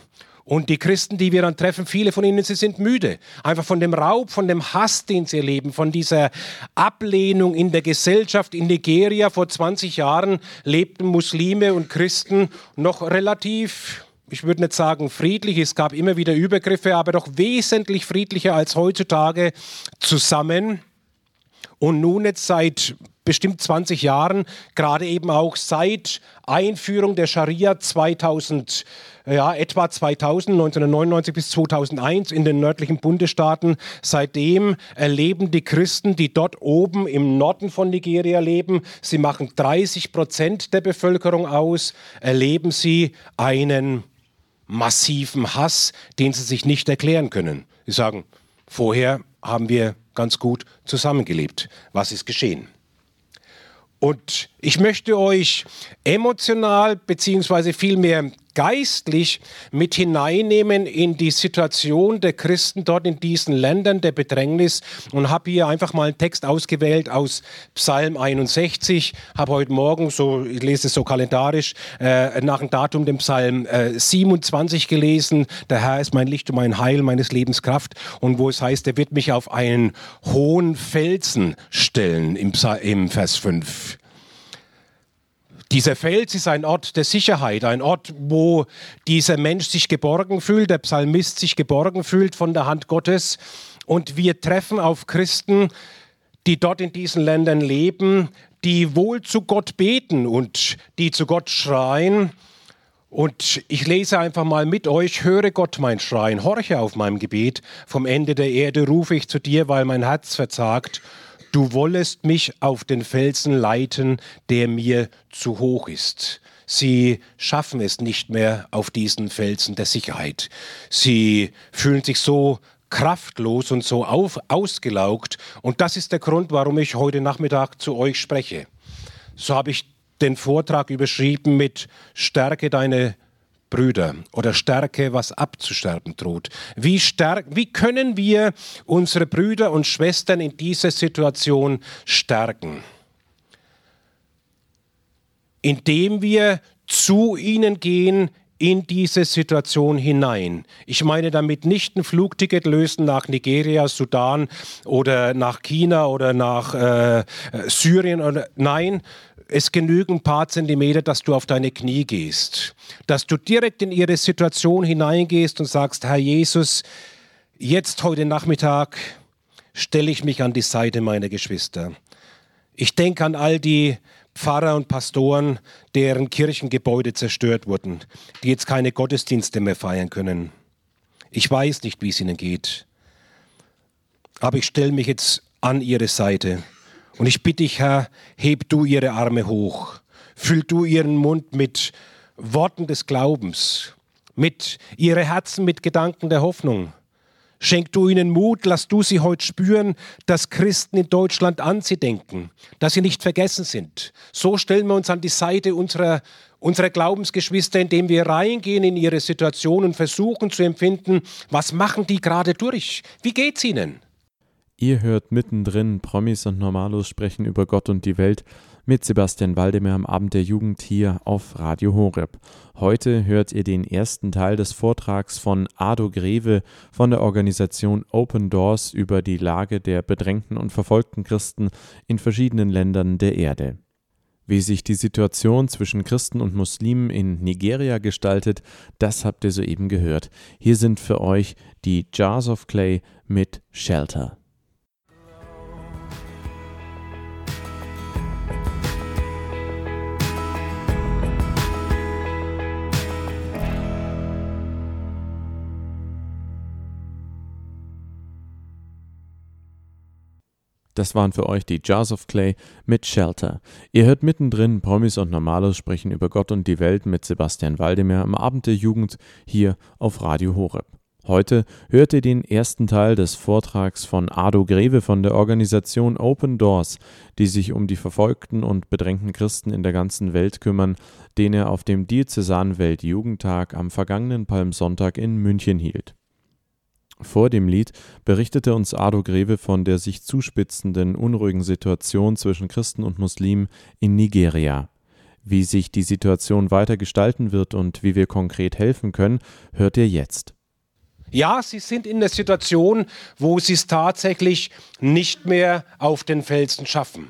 Und 0.50 0.70
die 0.70 0.80
Christen, 0.80 1.20
die 1.20 1.32
wir 1.32 1.44
dann 1.44 1.56
treffen, 1.56 1.86
viele 1.86 2.12
von 2.12 2.24
ihnen, 2.24 2.44
sie 2.44 2.56
sind 2.56 2.80
müde. 2.80 3.20
Einfach 3.44 3.64
von 3.64 3.80
dem 3.80 3.94
Raub, 3.94 4.32
von 4.32 4.48
dem 4.48 4.74
Hass, 4.74 5.06
den 5.06 5.28
sie 5.28 5.38
erleben, 5.38 5.72
von 5.72 5.92
dieser 5.92 6.32
Ablehnung 6.74 7.54
in 7.54 7.72
der 7.72 7.84
Gesellschaft. 7.84 8.56
In 8.56 8.66
Nigeria 8.66 9.30
vor 9.30 9.48
20 9.48 9.98
Jahren 9.98 10.40
lebten 10.64 11.06
Muslime 11.06 11.76
und 11.76 11.88
Christen 11.88 12.50
noch 12.76 13.04
relativ 13.04 14.06
ich 14.32 14.44
würde 14.44 14.62
nicht 14.62 14.74
sagen 14.74 15.10
friedlich, 15.10 15.58
es 15.58 15.74
gab 15.74 15.92
immer 15.92 16.16
wieder 16.16 16.36
Übergriffe, 16.36 16.96
aber 16.96 17.14
doch 17.14 17.28
wesentlich 17.34 18.06
friedlicher 18.06 18.54
als 18.54 18.76
heutzutage 18.76 19.54
zusammen. 20.00 20.82
Und 21.80 22.02
nun 22.02 22.26
jetzt 22.26 22.46
seit 22.46 22.96
bestimmt 23.30 23.62
20 23.62 24.02
Jahren, 24.02 24.46
gerade 24.74 25.06
eben 25.06 25.30
auch 25.30 25.56
seit 25.56 26.20
Einführung 26.48 27.16
der 27.16 27.28
Scharia 27.28 27.80
2000, 27.80 28.86
ja, 29.28 29.54
etwa 29.54 29.88
2000, 29.88 30.56
1999 30.56 31.34
bis 31.36 31.52
2001 31.52 32.32
in 32.32 32.44
den 32.44 32.60
nördlichen 32.60 32.98
Bundesstaaten. 32.98 33.78
Seitdem 34.02 34.78
erleben 34.96 35.52
die 35.52 35.64
Christen, 35.64 36.16
die 36.16 36.34
dort 36.34 36.60
oben 36.60 37.06
im 37.08 37.38
Norden 37.38 37.70
von 37.70 37.92
Nigeria 37.92 38.40
leben, 38.40 38.82
sie 39.02 39.20
machen 39.20 39.52
30 39.56 40.12
Prozent 40.12 40.74
der 40.74 40.82
Bevölkerung 40.82 41.46
aus, 41.46 41.94
erleben 42.22 42.72
sie 42.72 43.12
einen 43.38 44.04
massiven 44.66 45.54
Hass, 45.54 45.94
den 46.18 46.34
sie 46.34 46.44
sich 46.44 46.66
nicht 46.66 46.90
erklären 46.90 47.30
können. 47.30 47.66
Sie 47.86 47.92
sagen, 47.92 48.24
vorher 48.68 49.20
haben 49.44 49.70
wir 49.70 49.96
ganz 50.20 50.38
gut 50.38 50.66
zusammengelebt. 50.84 51.70
Was 51.94 52.12
ist 52.12 52.26
geschehen? 52.26 52.68
Und 54.00 54.50
ich 54.60 54.78
möchte 54.78 55.18
euch 55.18 55.64
emotional 56.04 56.98
beziehungsweise 56.98 57.72
vielmehr 57.72 58.30
geistlich 58.60 59.40
mit 59.72 59.96
hineinnehmen 59.96 60.86
in 60.86 61.16
die 61.16 61.32
Situation 61.32 62.20
der 62.20 62.34
Christen 62.34 62.84
dort 62.84 63.08
in 63.08 63.18
diesen 63.18 63.54
Ländern 63.54 64.02
der 64.02 64.12
Bedrängnis 64.12 64.82
und 65.14 65.30
habe 65.30 65.50
hier 65.50 65.68
einfach 65.68 65.94
mal 65.94 66.10
einen 66.10 66.18
Text 66.18 66.44
ausgewählt 66.44 67.10
aus 67.10 67.42
Psalm 67.74 68.18
61. 68.18 69.14
Habe 69.38 69.54
heute 69.54 69.72
Morgen, 69.72 70.10
so 70.10 70.44
ich 70.44 70.62
lese 70.62 70.88
es 70.88 70.94
so 70.94 71.06
kalendarisch, 71.06 71.74
äh, 72.02 72.42
nach 72.42 72.60
dem 72.60 72.70
Datum 72.70 73.06
den 73.06 73.20
Psalm 73.20 73.66
äh, 73.66 73.98
27 73.98 74.90
gelesen. 74.90 75.46
Der 75.70 75.82
Herr 75.82 76.02
ist 76.02 76.14
mein 76.14 76.28
Licht 76.28 76.50
und 76.50 76.58
mein 76.58 76.80
Heil, 76.80 77.02
meines 77.02 77.32
Lebens 77.32 77.62
Kraft. 77.62 77.94
Und 78.20 78.40
wo 78.40 78.50
es 78.50 78.62
heißt, 78.62 78.86
er 78.88 78.98
wird 78.98 79.14
mich 79.14 79.32
auf 79.32 79.54
einen 79.54 79.94
hohen 80.26 80.76
Felsen 80.76 81.56
stellen 81.70 82.36
im, 82.36 82.52
im 82.82 83.10
Vers 83.10 83.38
5. 83.38 83.98
Dieser 85.72 85.96
Fels 85.96 86.34
ist 86.34 86.48
ein 86.48 86.66
Ort 86.66 86.96
der 86.96 87.04
Sicherheit, 87.04 87.64
ein 87.64 87.84
Ort, 87.84 88.12
wo 88.18 88.66
dieser 89.08 89.38
Mensch 89.38 89.68
sich 89.68 89.88
geborgen 89.88 90.42
fühlt, 90.42 90.72
der 90.72 90.80
Psalmist 90.80 91.38
sich 91.38 91.56
geborgen 91.56 92.04
fühlt 92.04 92.36
von 92.36 92.56
der 92.56 92.66
Hand 92.66 92.88
Gottes. 92.88 93.38
Und 93.86 94.18
wir 94.18 94.42
treffen 94.42 94.80
auf 94.80 95.06
Christen, 95.06 95.68
die 96.48 96.60
dort 96.60 96.82
in 96.82 96.92
diesen 96.92 97.22
Ländern 97.22 97.62
leben, 97.62 98.30
die 98.64 98.96
wohl 98.96 99.22
zu 99.22 99.44
Gott 99.44 99.78
beten 99.78 100.26
und 100.26 100.78
die 100.98 101.12
zu 101.12 101.28
Gott 101.28 101.52
schreien. 101.52 102.32
Und 103.12 103.64
ich 103.68 103.86
lese 103.86 104.18
einfach 104.18 104.46
mal 104.46 104.66
mit 104.66 104.88
euch, 104.88 105.24
höre 105.24 105.52
Gott 105.52 105.78
mein 105.80 106.00
Schreien, 106.00 106.44
horche 106.44 106.80
auf 106.80 106.96
meinem 106.96 107.20
Gebet, 107.20 107.62
vom 107.86 108.08
Ende 108.08 108.34
der 108.34 108.50
Erde 108.50 108.88
rufe 108.88 109.14
ich 109.14 109.28
zu 109.28 109.38
dir, 109.38 109.68
weil 109.68 109.86
mein 109.86 110.02
Herz 110.02 110.36
verzagt 110.36 111.02
du 111.52 111.74
wollest 111.74 112.26
mich 112.26 112.54
auf 112.60 112.84
den 112.84 113.04
Felsen 113.04 113.54
leiten, 113.54 114.22
der 114.50 114.68
mir 114.68 115.10
zu 115.32 115.60
hoch 115.60 115.88
ist. 115.88 116.42
Sie 116.66 117.20
schaffen 117.38 117.82
es 117.82 118.00
nicht 118.00 118.30
mehr 118.30 118.68
auf 118.72 118.92
diesen 118.92 119.30
Felsen 119.30 119.76
der 119.76 119.86
Sicherheit. 119.86 120.50
Sie 120.90 121.52
fühlen 121.72 122.04
sich 122.04 122.20
so 122.20 122.60
kraftlos 122.90 123.72
und 123.72 123.84
so 123.84 124.06
auf, 124.06 124.38
ausgelaugt. 124.48 125.38
Und 125.62 125.82
das 125.82 125.98
ist 125.98 126.12
der 126.12 126.20
Grund, 126.20 126.52
warum 126.52 126.78
ich 126.78 126.96
heute 126.96 127.22
Nachmittag 127.22 127.82
zu 127.82 127.98
euch 127.98 128.20
spreche. 128.20 128.68
So 129.36 129.56
habe 129.56 129.72
ich 129.72 129.86
den 130.22 130.36
Vortrag 130.36 130.90
überschrieben 130.90 131.58
mit 131.58 131.88
Stärke 132.14 132.70
deine 132.70 133.16
Brüder 133.70 134.16
oder 134.34 134.54
Stärke, 134.54 135.14
was 135.14 135.32
abzusterben 135.32 136.16
droht. 136.16 136.50
Wie, 136.76 137.00
stark, 137.00 137.46
wie 137.50 137.68
können 137.68 138.18
wir 138.18 138.54
unsere 138.86 139.26
Brüder 139.26 139.72
und 139.72 139.86
Schwestern 139.86 140.42
in 140.42 140.58
dieser 140.58 140.92
Situation 140.92 141.80
stärken? 142.06 142.84
Indem 145.62 146.22
wir 146.22 146.62
zu 146.88 147.36
ihnen 147.36 147.80
gehen 147.80 148.32
in 148.60 148.86
diese 148.86 149.24
Situation 149.24 149.98
hinein. 149.98 150.66
Ich 150.86 151.04
meine 151.04 151.32
damit 151.32 151.66
nicht 151.66 151.96
ein 151.96 152.04
Flugticket 152.04 152.66
lösen 152.66 153.06
nach 153.06 153.30
Nigeria, 153.30 153.88
Sudan 153.88 154.50
oder 154.84 155.34
nach 155.34 155.62
China 155.62 156.08
oder 156.08 156.34
nach 156.34 156.76
äh, 156.76 157.24
Syrien. 157.68 158.20
Oder, 158.20 158.50
nein, 158.58 159.02
es 159.50 159.72
genügen 159.72 160.16
ein 160.16 160.20
paar 160.22 160.48
Zentimeter, 160.48 161.02
dass 161.02 161.22
du 161.22 161.34
auf 161.34 161.46
deine 161.46 161.72
Knie 161.72 162.06
gehst, 162.06 162.76
dass 163.08 163.26
du 163.26 163.36
direkt 163.36 163.82
in 163.82 163.92
ihre 163.92 164.16
Situation 164.16 164.84
hineingehst 164.84 165.60
und 165.60 165.66
sagst, 165.66 166.06
Herr 166.06 166.18
Jesus, 166.18 166.84
jetzt 167.58 168.04
heute 168.04 168.26
Nachmittag 168.26 168.98
stelle 169.74 170.12
ich 170.12 170.24
mich 170.24 170.44
an 170.44 170.54
die 170.54 170.62
Seite 170.62 171.02
meiner 171.02 171.30
Geschwister. 171.30 171.94
Ich 172.76 172.96
denke 172.96 173.26
an 173.26 173.36
all 173.36 173.60
die 173.60 173.98
Pfarrer 174.36 174.76
und 174.76 174.88
Pastoren, 174.88 175.60
deren 175.96 176.30
Kirchengebäude 176.30 177.14
zerstört 177.14 177.66
wurden, 177.66 178.02
die 178.44 178.50
jetzt 178.50 178.68
keine 178.68 178.92
Gottesdienste 178.92 179.60
mehr 179.60 179.76
feiern 179.76 180.12
können. 180.12 180.52
Ich 181.32 181.50
weiß 181.50 181.84
nicht, 181.84 182.02
wie 182.02 182.10
es 182.10 182.22
ihnen 182.22 182.38
geht, 182.38 182.86
aber 184.40 184.60
ich 184.60 184.66
stelle 184.66 184.92
mich 184.92 185.08
jetzt 185.08 185.44
an 185.60 185.82
ihre 185.82 186.08
Seite 186.08 186.64
und 187.20 187.28
ich 187.28 187.44
bitte 187.44 187.64
dich, 187.64 187.80
Herr, 187.80 188.10
heb 188.38 188.70
du 188.70 188.86
ihre 188.86 189.12
Arme 189.12 189.46
hoch. 189.46 190.00
Füll 190.36 190.64
du 190.64 190.86
ihren 190.86 191.18
Mund 191.18 191.54
mit 191.54 191.92
Worten 192.38 192.88
des 192.88 193.06
Glaubens, 193.06 193.94
mit 194.36 194.78
ihre 194.96 195.26
Herzen 195.26 195.66
mit 195.66 195.84
Gedanken 195.84 196.30
der 196.30 196.42
Hoffnung. 196.42 196.94
Schenk 197.60 197.92
du 197.92 198.08
ihnen 198.08 198.30
Mut, 198.30 198.66
lass 198.66 198.88
du 198.88 199.04
sie 199.04 199.20
heute 199.20 199.46
spüren, 199.46 199.96
dass 200.28 200.50
Christen 200.50 200.96
in 200.96 201.10
Deutschland 201.10 201.60
an 201.60 201.82
sie 201.82 201.98
denken, 201.98 202.52
dass 202.80 202.94
sie 202.94 203.02
nicht 203.02 203.22
vergessen 203.22 203.66
sind. 203.66 204.14
So 204.32 204.58
stellen 204.58 204.88
wir 204.88 204.96
uns 204.96 205.10
an 205.10 205.20
die 205.20 205.28
Seite 205.28 205.76
unserer, 205.76 206.22
unserer 206.60 206.90
Glaubensgeschwister, 206.90 207.82
indem 207.82 208.08
wir 208.08 208.28
reingehen 208.28 208.86
in 208.86 208.96
ihre 208.96 209.20
Situation 209.20 209.84
und 209.84 209.98
versuchen 209.98 210.52
zu 210.52 210.64
empfinden, 210.64 211.22
was 211.50 211.74
machen 211.74 212.08
die 212.08 212.22
gerade 212.22 212.54
durch? 212.54 213.04
Wie 213.24 213.34
geht's 213.34 213.66
ihnen? 213.66 214.00
Ihr 214.82 215.02
hört 215.02 215.34
mittendrin 215.34 216.00
Promis 216.00 216.46
und 216.46 216.58
Normalos 216.58 217.10
sprechen 217.10 217.44
über 217.44 217.66
Gott 217.66 217.90
und 217.90 218.06
die 218.06 218.18
Welt 218.18 218.46
mit 218.86 219.04
Sebastian 219.04 219.58
Waldemar 219.58 219.94
am 219.94 220.06
Abend 220.06 220.34
der 220.34 220.44
Jugend 220.44 220.82
hier 220.82 221.20
auf 221.26 221.60
Radio 221.60 221.94
Horeb. 221.94 222.40
Heute 222.78 223.26
hört 223.26 223.52
ihr 223.52 223.66
den 223.66 223.84
ersten 223.84 224.32
Teil 224.32 224.56
des 224.56 224.72
Vortrags 224.72 225.38
von 225.38 225.68
Ado 225.76 226.10
Greve 226.10 226.64
von 226.94 227.10
der 227.10 227.20
Organisation 227.20 228.06
Open 228.12 228.50
Doors 228.50 228.94
über 228.94 229.22
die 229.22 229.36
Lage 229.36 229.82
der 229.82 230.02
bedrängten 230.02 230.56
und 230.56 230.72
verfolgten 230.72 231.26
Christen 231.26 231.72
in 232.08 232.18
verschiedenen 232.18 232.70
Ländern 232.70 233.18
der 233.18 233.36
Erde. 233.36 233.80
Wie 234.48 234.62
sich 234.62 234.86
die 234.86 234.96
Situation 234.96 235.68
zwischen 235.68 236.06
Christen 236.06 236.40
und 236.40 236.56
Muslimen 236.56 237.10
in 237.10 237.44
Nigeria 237.44 237.98
gestaltet, 237.98 238.62
das 238.98 239.26
habt 239.26 239.44
ihr 239.44 239.52
soeben 239.52 239.90
gehört. 239.90 240.30
Hier 240.58 240.78
sind 240.78 241.02
für 241.02 241.20
euch 241.20 241.58
die 241.84 242.08
Jars 242.14 242.48
of 242.48 242.68
Clay 242.68 243.02
mit 243.28 243.62
Shelter. 243.72 244.39
Das 261.00 261.16
waren 261.16 261.32
für 261.32 261.48
euch 261.48 261.66
die 261.66 261.80
Jars 261.82 262.12
of 262.12 262.28
Clay 262.28 262.58
mit 262.86 263.06
Shelter. 263.06 263.62
Ihr 263.94 264.04
hört 264.04 264.22
mittendrin 264.22 264.82
Promis 264.82 265.18
und 265.18 265.32
Normalos 265.32 265.78
sprechen 265.78 266.12
über 266.12 266.28
Gott 266.28 266.52
und 266.52 266.68
die 266.68 266.78
Welt 266.80 267.06
mit 267.06 267.24
Sebastian 267.24 267.80
Waldemar 267.80 268.22
am 268.22 268.36
Abend 268.36 268.68
der 268.68 268.76
Jugend 268.76 269.16
hier 269.48 269.78
auf 269.98 270.22
Radio 270.22 270.58
Horeb. 270.58 270.88
Heute 271.26 271.64
hört 271.90 272.12
ihr 272.12 272.20
den 272.20 272.44
ersten 272.44 272.86
Teil 272.86 273.16
des 273.16 273.36
Vortrags 273.36 274.04
von 274.04 274.28
Ado 274.28 274.66
Greve 274.66 275.00
von 275.00 275.24
der 275.24 275.36
Organisation 275.36 276.18
Open 276.18 276.58
Doors, 276.58 276.98
die 277.38 277.48
sich 277.48 277.72
um 277.72 277.88
die 277.88 277.96
verfolgten 277.96 278.66
und 278.66 278.90
bedrängten 278.90 279.32
Christen 279.32 279.72
in 279.72 279.84
der 279.84 279.94
ganzen 279.94 280.34
Welt 280.34 280.60
kümmern, 280.60 280.98
den 281.38 281.54
er 281.54 281.70
auf 281.70 281.86
dem 281.86 282.08
Diözesanen 282.08 282.78
Weltjugendtag 282.78 283.74
am 283.74 283.90
vergangenen 283.90 284.46
Palmsonntag 284.46 285.18
in 285.18 285.38
München 285.38 285.80
hielt. 285.80 286.14
Vor 287.22 287.50
dem 287.50 287.68
Lied 287.68 287.92
berichtete 288.24 288.74
uns 288.74 288.94
Ado 288.94 289.24
Greve 289.24 289.58
von 289.58 289.84
der 289.84 290.00
sich 290.00 290.24
zuspitzenden 290.24 291.16
unruhigen 291.16 291.64
Situation 291.64 292.38
zwischen 292.38 292.70
Christen 292.70 293.04
und 293.04 293.20
Muslimen 293.20 293.68
in 294.00 294.16
Nigeria. 294.16 294.90
Wie 295.44 295.64
sich 295.64 295.92
die 295.92 296.04
Situation 296.04 296.72
weiter 296.72 296.96
gestalten 296.96 297.52
wird 297.52 297.74
und 297.74 298.04
wie 298.04 298.16
wir 298.16 298.28
konkret 298.28 298.78
helfen 298.78 299.12
können, 299.12 299.40
hört 299.74 299.98
ihr 299.98 300.08
jetzt. 300.08 300.54
Ja, 301.32 301.62
sie 301.62 301.80
sind 301.80 302.08
in 302.08 302.20
der 302.20 302.30
Situation, 302.30 303.06
wo 303.38 303.60
sie 303.60 303.74
es 303.74 303.86
tatsächlich 303.86 304.72
nicht 305.00 305.46
mehr 305.46 305.86
auf 305.98 306.24
den 306.24 306.42
Felsen 306.42 306.86
schaffen. 306.86 307.28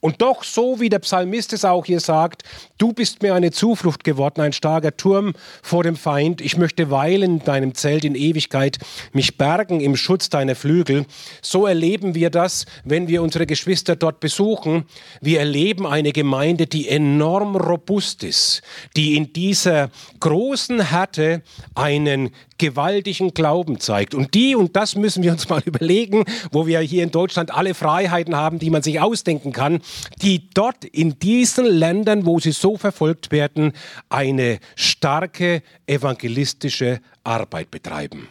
Und 0.00 0.20
doch, 0.20 0.44
so 0.44 0.78
wie 0.78 0.90
der 0.90 0.98
Psalmist 0.98 1.52
es 1.52 1.64
auch 1.64 1.86
hier 1.86 2.00
sagt, 2.00 2.42
du 2.78 2.92
bist 2.92 3.22
mir 3.22 3.34
eine 3.34 3.50
Zuflucht 3.50 4.04
geworden, 4.04 4.42
ein 4.42 4.52
starker 4.52 4.96
Turm 4.96 5.32
vor 5.62 5.84
dem 5.84 5.96
Feind. 5.96 6.40
Ich 6.42 6.56
möchte 6.56 6.90
weilen 6.90 7.38
in 7.38 7.44
deinem 7.44 7.74
Zelt 7.74 8.04
in 8.04 8.14
Ewigkeit, 8.14 8.78
mich 9.12 9.38
bergen 9.38 9.80
im 9.80 9.96
Schutz 9.96 10.28
deiner 10.28 10.54
Flügel. 10.54 11.06
So 11.40 11.66
erleben 11.66 12.14
wir 12.14 12.28
das, 12.28 12.66
wenn 12.84 13.08
wir 13.08 13.22
unsere 13.22 13.46
Geschwister 13.46 13.96
dort 13.96 14.20
besuchen. 14.20 14.84
Wir 15.22 15.40
erleben 15.40 15.86
eine 15.86 16.12
Gemeinde, 16.12 16.66
die 16.66 16.88
enorm 16.88 17.56
robust 17.56 18.22
ist, 18.22 18.62
die 18.96 19.16
in 19.16 19.32
dieser 19.32 19.90
großen 20.20 20.90
Härte 20.90 21.42
einen 21.74 22.30
gewaltigen 22.58 23.34
Glauben 23.34 23.80
zeigt. 23.80 24.14
Und 24.14 24.34
die, 24.34 24.54
und 24.54 24.76
das 24.76 24.94
müssen 24.96 25.22
wir 25.22 25.32
uns 25.32 25.48
mal 25.48 25.62
überlegen, 25.64 26.24
wo 26.52 26.66
wir 26.66 26.80
hier 26.80 27.02
in 27.02 27.10
Deutschland 27.10 27.52
alle 27.52 27.74
Freiheiten 27.74 28.36
haben, 28.36 28.58
die 28.58 28.70
man 28.70 28.82
sich 28.82 29.00
ausdenken 29.00 29.52
kann, 29.52 29.80
die 30.22 30.50
dort 30.50 30.84
in 30.84 31.18
diesen 31.18 31.66
Ländern, 31.66 32.26
wo 32.26 32.38
sie 32.40 32.52
so 32.52 32.76
verfolgt 32.76 33.30
werden, 33.30 33.72
eine 34.08 34.58
starke 34.74 35.62
evangelistische 35.86 37.00
Arbeit 37.24 37.70
betreiben. 37.70 38.28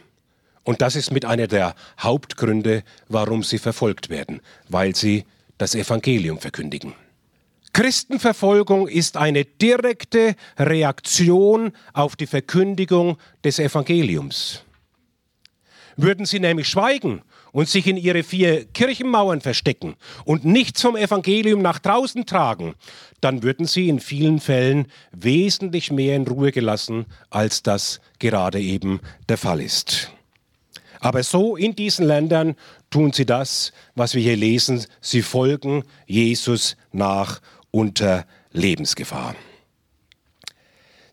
Und 0.64 0.82
das 0.82 0.96
ist 0.96 1.12
mit 1.12 1.26
einer 1.26 1.48
der 1.48 1.76
Hauptgründe, 2.00 2.84
warum 3.08 3.44
sie 3.44 3.60
verfolgt 3.60 4.10
werden, 4.10 4.42
weil 4.68 4.96
sie 4.96 5.26
das 5.58 5.76
Evangelium 5.76 6.40
verkündigen. 6.40 6.94
Christenverfolgung 7.72 8.88
ist 8.88 9.18
eine 9.18 9.46
direkte 9.46 10.36
Reaktion 10.58 11.74
auf 11.94 12.16
die 12.16 12.26
Verkündigung 12.26 13.18
des 13.44 13.60
Evangeliums. 13.60 14.64
Würden 15.98 16.26
sie 16.26 16.40
nämlich 16.40 16.68
schweigen 16.68 17.22
und 17.56 17.70
sich 17.70 17.88
in 17.88 17.96
ihre 17.96 18.24
vier 18.24 18.66
Kirchenmauern 18.66 19.40
verstecken 19.40 19.96
und 20.26 20.44
nichts 20.44 20.82
vom 20.82 20.98
Evangelium 20.98 21.62
nach 21.62 21.80
draußen 21.80 22.26
tragen, 22.26 22.76
dann 23.22 23.44
würden 23.44 23.66
sie 23.66 23.88
in 23.88 24.02
vielen 24.02 24.42
Fällen 24.42 24.88
wesentlich 25.14 25.90
mehr 25.90 26.18
in 26.18 26.28
Ruhe 26.28 26.52
gelassen, 26.52 27.06
als 27.30 27.64
das 27.64 28.02
gerade 28.20 28.60
eben 28.60 29.00
der 29.30 29.38
Fall 29.38 29.62
ist. 29.62 30.12
Aber 31.00 31.24
so 31.24 31.56
in 31.56 31.78
diesen 31.78 32.06
Ländern 32.06 32.58
tun 32.90 33.14
sie 33.14 33.26
das, 33.26 33.72
was 33.96 34.16
wir 34.16 34.22
hier 34.22 34.36
lesen. 34.36 34.86
Sie 35.00 35.22
folgen 35.22 35.86
Jesus 36.08 36.76
nach 36.92 37.40
unter 37.72 38.26
Lebensgefahr. 38.52 39.34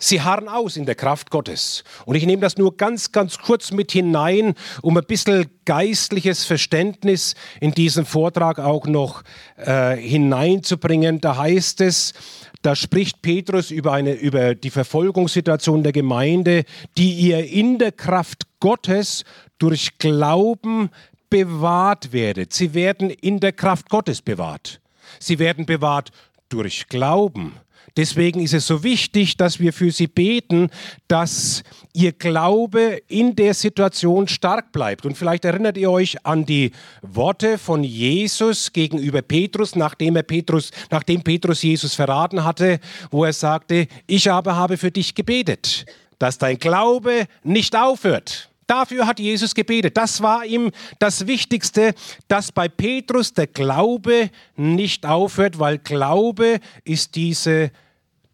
Sie 0.03 0.21
harren 0.21 0.49
aus 0.49 0.77
in 0.77 0.85
der 0.85 0.97
Kraft 0.97 1.31
Gottes. 1.31 1.85
Und 2.07 2.17
ich 2.17 2.27
nehme 2.27 2.43
das 2.43 2.57
nur 2.57 2.77
ganz, 2.77 3.13
ganz 3.13 3.39
kurz 3.39 3.71
mit 3.71 3.93
hinein, 3.93 4.55
um 4.83 4.97
ein 4.97 5.05
bisschen 5.07 5.47
geistliches 5.65 6.45
Verständnis 6.45 7.37
in 7.61 7.71
diesen 7.71 8.05
Vortrag 8.05 8.59
auch 8.59 8.87
noch 8.87 9.23
äh, 9.57 9.97
hineinzubringen. 9.97 11.21
Da 11.21 11.37
heißt 11.37 11.83
es, 11.83 12.15
da 12.63 12.75
spricht 12.75 13.23
Petrus 13.23 13.71
über, 13.71 13.93
eine, 13.93 14.15
über 14.15 14.57
die 14.57 14.71
Verfolgungssituation 14.71 15.85
der 15.85 15.93
Gemeinde, 15.93 16.65
die 16.99 17.13
ihr 17.13 17.49
in 17.49 17.79
der 17.79 17.93
Kraft 17.93 18.49
Gottes 18.59 19.23
durch 19.59 19.99
Glauben 19.99 20.91
bewahrt 21.31 22.13
werdet. 22.13 22.53
Sie 22.53 22.75
werden 22.75 23.09
in 23.09 23.39
der 23.39 23.53
Kraft 23.53 23.89
Gottes 23.89 24.21
bewahrt. 24.21 24.81
Sie 25.21 25.39
werden 25.39 25.65
bewahrt 25.65 26.11
durch 26.49 26.89
Glauben. 26.89 27.55
Deswegen 27.97 28.41
ist 28.41 28.55
es 28.55 28.67
so 28.67 28.83
wichtig, 28.83 29.37
dass 29.37 29.61
wir 29.61 29.73
für 29.73 29.91
sie 29.91 30.07
beten, 30.07 30.71
dass 31.09 31.63
ihr 31.93 32.13
Glaube 32.13 33.03
in 33.09 33.37
der 33.37 33.53
Situation 33.55 34.29
stark 34.29 34.73
bleibt. 34.73 35.05
Und 35.05 35.17
vielleicht 35.19 35.45
erinnert 35.45 35.77
ihr 35.77 35.91
euch 35.91 36.25
an 36.25 36.47
die 36.47 36.73
Worte 37.03 37.59
von 37.59 37.85
Jesus 37.85 38.73
gegenüber 38.73 39.21
Petrus, 39.21 39.77
nachdem 39.77 40.17
er 40.17 40.23
Petrus, 40.23 40.71
nachdem 40.91 41.23
Petrus 41.23 41.63
Jesus 41.63 41.95
verraten 41.95 42.45
hatte, 42.45 42.81
wo 43.11 43.25
er 43.25 43.33
sagte, 43.33 43.89
ich 44.07 44.31
aber 44.31 44.57
habe 44.57 44.79
für 44.79 44.91
dich 44.91 45.15
gebetet, 45.15 45.85
dass 46.19 46.39
dein 46.39 46.59
Glaube 46.59 47.27
nicht 47.43 47.77
aufhört. 47.77 48.52
Dafür 48.67 49.07
hat 49.07 49.21
Jesus 49.21 49.55
gebetet. 49.55 49.97
Das 49.97 50.23
war 50.23 50.45
ihm 50.45 50.71
das 50.99 51.27
Wichtigste, 51.27 51.95
dass 52.29 52.53
bei 52.53 52.69
Petrus 52.69 53.35
der 53.35 53.47
Glaube 53.47 54.31
nicht 54.57 55.05
aufhört, 55.07 55.59
weil 55.59 55.79
Glaube 55.79 56.61
ist 56.85 57.15
diese 57.17 57.71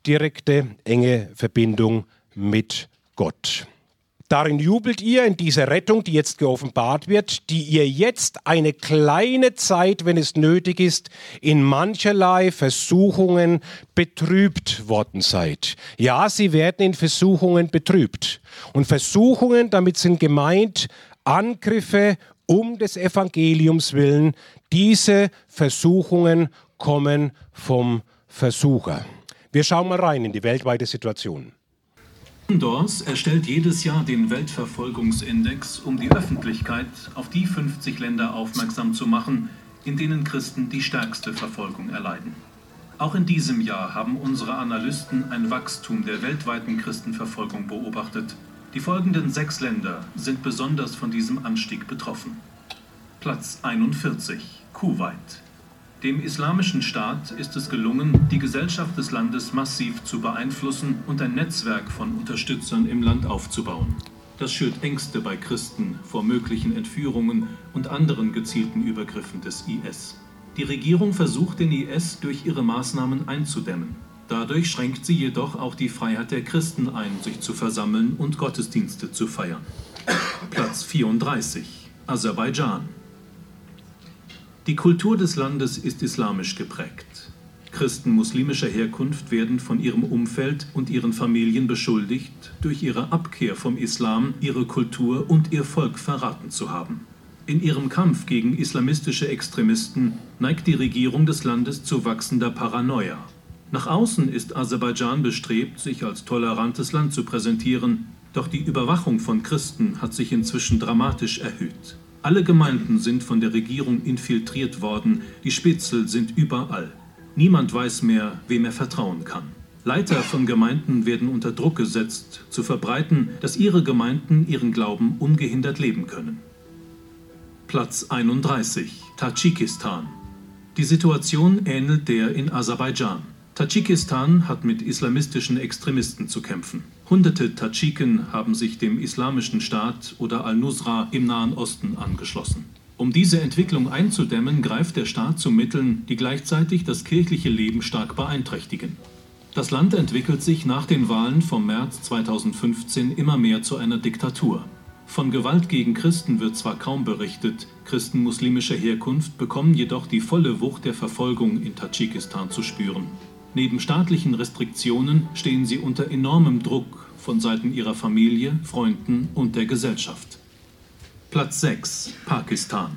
direkte, 0.06 0.68
enge 0.84 1.30
Verbindung 1.34 2.04
mit 2.34 2.88
Gott. 3.16 3.66
Darin 4.28 4.58
jubelt 4.58 5.00
ihr 5.00 5.24
in 5.24 5.38
dieser 5.38 5.68
Rettung, 5.68 6.04
die 6.04 6.12
jetzt 6.12 6.36
geoffenbart 6.36 7.08
wird, 7.08 7.48
die 7.48 7.62
ihr 7.62 7.88
jetzt 7.88 8.46
eine 8.46 8.74
kleine 8.74 9.54
Zeit, 9.54 10.04
wenn 10.04 10.18
es 10.18 10.36
nötig 10.36 10.80
ist, 10.80 11.08
in 11.40 11.62
mancherlei 11.62 12.52
Versuchungen 12.52 13.60
betrübt 13.94 14.86
worden 14.86 15.22
seid. 15.22 15.76
Ja, 15.96 16.28
sie 16.28 16.52
werden 16.52 16.82
in 16.84 16.94
Versuchungen 16.94 17.70
betrübt. 17.70 18.42
Und 18.74 18.86
Versuchungen, 18.86 19.70
damit 19.70 19.96
sind 19.96 20.20
gemeint 20.20 20.88
Angriffe 21.24 22.18
um 22.44 22.78
des 22.78 22.98
Evangeliums 22.98 23.94
willen. 23.94 24.34
Diese 24.72 25.30
Versuchungen 25.48 26.50
kommen 26.76 27.32
vom 27.52 28.02
Versucher. 28.26 29.06
Wir 29.52 29.64
schauen 29.64 29.88
mal 29.88 29.98
rein 30.00 30.26
in 30.26 30.32
die 30.32 30.42
weltweite 30.42 30.84
Situation. 30.84 31.52
Dors 32.50 33.02
erstellt 33.02 33.46
jedes 33.46 33.84
Jahr 33.84 34.04
den 34.04 34.30
Weltverfolgungsindex, 34.30 35.80
um 35.80 36.00
die 36.00 36.10
Öffentlichkeit 36.10 36.86
auf 37.14 37.28
die 37.28 37.44
50 37.44 37.98
Länder 37.98 38.32
aufmerksam 38.32 38.94
zu 38.94 39.06
machen, 39.06 39.50
in 39.84 39.98
denen 39.98 40.24
Christen 40.24 40.70
die 40.70 40.80
stärkste 40.80 41.34
Verfolgung 41.34 41.90
erleiden. 41.90 42.34
Auch 42.96 43.14
in 43.14 43.26
diesem 43.26 43.60
Jahr 43.60 43.94
haben 43.94 44.16
unsere 44.16 44.54
Analysten 44.54 45.30
ein 45.30 45.50
Wachstum 45.50 46.06
der 46.06 46.22
weltweiten 46.22 46.78
Christenverfolgung 46.78 47.66
beobachtet. 47.66 48.34
Die 48.72 48.80
folgenden 48.80 49.30
sechs 49.30 49.60
Länder 49.60 50.06
sind 50.16 50.42
besonders 50.42 50.94
von 50.94 51.10
diesem 51.10 51.44
Anstieg 51.44 51.86
betroffen. 51.86 52.38
Platz 53.20 53.58
41 53.62 54.40
Kuwait 54.72 55.42
dem 56.02 56.20
Islamischen 56.22 56.80
Staat 56.80 57.32
ist 57.32 57.56
es 57.56 57.68
gelungen, 57.68 58.28
die 58.30 58.38
Gesellschaft 58.38 58.96
des 58.96 59.10
Landes 59.10 59.52
massiv 59.52 60.04
zu 60.04 60.20
beeinflussen 60.20 60.96
und 61.08 61.20
ein 61.20 61.34
Netzwerk 61.34 61.90
von 61.90 62.12
Unterstützern 62.12 62.86
im 62.86 63.02
Land 63.02 63.26
aufzubauen. 63.26 63.96
Das 64.38 64.52
schürt 64.52 64.84
Ängste 64.84 65.20
bei 65.20 65.36
Christen 65.36 65.98
vor 66.04 66.22
möglichen 66.22 66.76
Entführungen 66.76 67.48
und 67.74 67.88
anderen 67.88 68.32
gezielten 68.32 68.84
Übergriffen 68.84 69.40
des 69.40 69.64
IS. 69.66 70.16
Die 70.56 70.62
Regierung 70.62 71.12
versucht 71.12 71.58
den 71.58 71.72
IS 71.72 72.20
durch 72.20 72.46
ihre 72.46 72.62
Maßnahmen 72.62 73.26
einzudämmen. 73.26 73.96
Dadurch 74.28 74.70
schränkt 74.70 75.04
sie 75.04 75.16
jedoch 75.16 75.56
auch 75.56 75.74
die 75.74 75.88
Freiheit 75.88 76.30
der 76.30 76.44
Christen 76.44 76.88
ein, 76.90 77.10
sich 77.22 77.40
zu 77.40 77.54
versammeln 77.54 78.14
und 78.18 78.38
Gottesdienste 78.38 79.10
zu 79.10 79.26
feiern. 79.26 79.62
Platz 80.50 80.84
34 80.84 81.90
Aserbaidschan 82.06 82.88
die 84.68 84.76
Kultur 84.76 85.16
des 85.16 85.36
Landes 85.36 85.78
ist 85.78 86.02
islamisch 86.02 86.54
geprägt. 86.54 87.30
Christen 87.72 88.10
muslimischer 88.10 88.68
Herkunft 88.68 89.30
werden 89.30 89.60
von 89.60 89.80
ihrem 89.80 90.04
Umfeld 90.04 90.66
und 90.74 90.90
ihren 90.90 91.14
Familien 91.14 91.66
beschuldigt, 91.66 92.52
durch 92.60 92.82
ihre 92.82 93.10
Abkehr 93.10 93.56
vom 93.56 93.78
Islam 93.78 94.34
ihre 94.42 94.66
Kultur 94.66 95.30
und 95.30 95.54
ihr 95.54 95.64
Volk 95.64 95.98
verraten 95.98 96.50
zu 96.50 96.70
haben. 96.70 97.06
In 97.46 97.62
ihrem 97.62 97.88
Kampf 97.88 98.26
gegen 98.26 98.58
islamistische 98.58 99.26
Extremisten 99.28 100.18
neigt 100.38 100.66
die 100.66 100.74
Regierung 100.74 101.24
des 101.24 101.44
Landes 101.44 101.82
zu 101.82 102.04
wachsender 102.04 102.50
Paranoia. 102.50 103.24
Nach 103.72 103.86
außen 103.86 104.28
ist 104.30 104.54
Aserbaidschan 104.54 105.22
bestrebt, 105.22 105.80
sich 105.80 106.04
als 106.04 106.26
tolerantes 106.26 106.92
Land 106.92 107.14
zu 107.14 107.24
präsentieren, 107.24 108.08
doch 108.34 108.48
die 108.48 108.62
Überwachung 108.62 109.18
von 109.18 109.42
Christen 109.42 110.02
hat 110.02 110.12
sich 110.12 110.30
inzwischen 110.30 110.78
dramatisch 110.78 111.38
erhöht. 111.38 111.96
Alle 112.20 112.42
Gemeinden 112.42 112.98
sind 112.98 113.22
von 113.22 113.40
der 113.40 113.52
Regierung 113.52 114.02
infiltriert 114.02 114.80
worden, 114.80 115.22
die 115.44 115.52
Spitzel 115.52 116.08
sind 116.08 116.36
überall. 116.36 116.92
Niemand 117.36 117.72
weiß 117.72 118.02
mehr, 118.02 118.40
wem 118.48 118.64
er 118.64 118.72
vertrauen 118.72 119.24
kann. 119.24 119.44
Leiter 119.84 120.16
von 120.16 120.44
Gemeinden 120.44 121.06
werden 121.06 121.28
unter 121.28 121.52
Druck 121.52 121.76
gesetzt, 121.76 122.44
zu 122.50 122.62
verbreiten, 122.62 123.30
dass 123.40 123.56
ihre 123.56 123.84
Gemeinden 123.84 124.46
ihren 124.48 124.72
Glauben 124.72 125.16
ungehindert 125.20 125.78
leben 125.78 126.06
können. 126.08 126.40
Platz 127.68 128.06
31 128.08 129.02
Tadschikistan 129.16 130.08
Die 130.76 130.84
Situation 130.84 131.62
ähnelt 131.66 132.08
der 132.08 132.34
in 132.34 132.50
Aserbaidschan. 132.50 133.22
Tadschikistan 133.54 134.48
hat 134.48 134.64
mit 134.64 134.82
islamistischen 134.82 135.56
Extremisten 135.56 136.28
zu 136.28 136.42
kämpfen. 136.42 136.82
Hunderte 137.10 137.54
Tadschiken 137.54 138.34
haben 138.34 138.54
sich 138.54 138.76
dem 138.76 138.98
Islamischen 138.98 139.62
Staat 139.62 140.14
oder 140.18 140.44
Al-Nusra 140.44 141.08
im 141.10 141.24
Nahen 141.24 141.54
Osten 141.54 141.96
angeschlossen. 141.96 142.66
Um 142.98 143.14
diese 143.14 143.40
Entwicklung 143.40 143.88
einzudämmen, 143.88 144.60
greift 144.60 144.96
der 144.96 145.06
Staat 145.06 145.38
zu 145.38 145.50
Mitteln, 145.50 146.04
die 146.10 146.16
gleichzeitig 146.16 146.84
das 146.84 147.04
kirchliche 147.04 147.48
Leben 147.48 147.80
stark 147.80 148.14
beeinträchtigen. 148.14 148.98
Das 149.54 149.70
Land 149.70 149.94
entwickelt 149.94 150.42
sich 150.42 150.66
nach 150.66 150.84
den 150.84 151.08
Wahlen 151.08 151.40
vom 151.40 151.64
März 151.64 152.02
2015 152.02 153.12
immer 153.12 153.38
mehr 153.38 153.62
zu 153.62 153.76
einer 153.78 153.96
Diktatur. 153.96 154.64
Von 155.06 155.30
Gewalt 155.30 155.70
gegen 155.70 155.94
Christen 155.94 156.40
wird 156.40 156.58
zwar 156.58 156.78
kaum 156.78 157.04
berichtet, 157.04 157.68
Christen 157.86 158.22
muslimischer 158.22 158.76
Herkunft 158.76 159.38
bekommen 159.38 159.72
jedoch 159.72 160.06
die 160.06 160.20
volle 160.20 160.60
Wucht 160.60 160.84
der 160.84 160.92
Verfolgung 160.92 161.62
in 161.62 161.74
Tadschikistan 161.74 162.50
zu 162.50 162.62
spüren. 162.62 163.06
Neben 163.58 163.80
staatlichen 163.80 164.34
Restriktionen 164.34 165.26
stehen 165.34 165.66
sie 165.66 165.78
unter 165.78 166.12
enormem 166.12 166.62
Druck 166.62 167.08
von 167.18 167.40
Seiten 167.40 167.74
ihrer 167.74 167.96
Familie, 167.96 168.56
Freunden 168.62 169.30
und 169.34 169.56
der 169.56 169.66
Gesellschaft. 169.66 170.38
Platz 171.32 171.60
6 171.62 172.12
Pakistan 172.24 172.96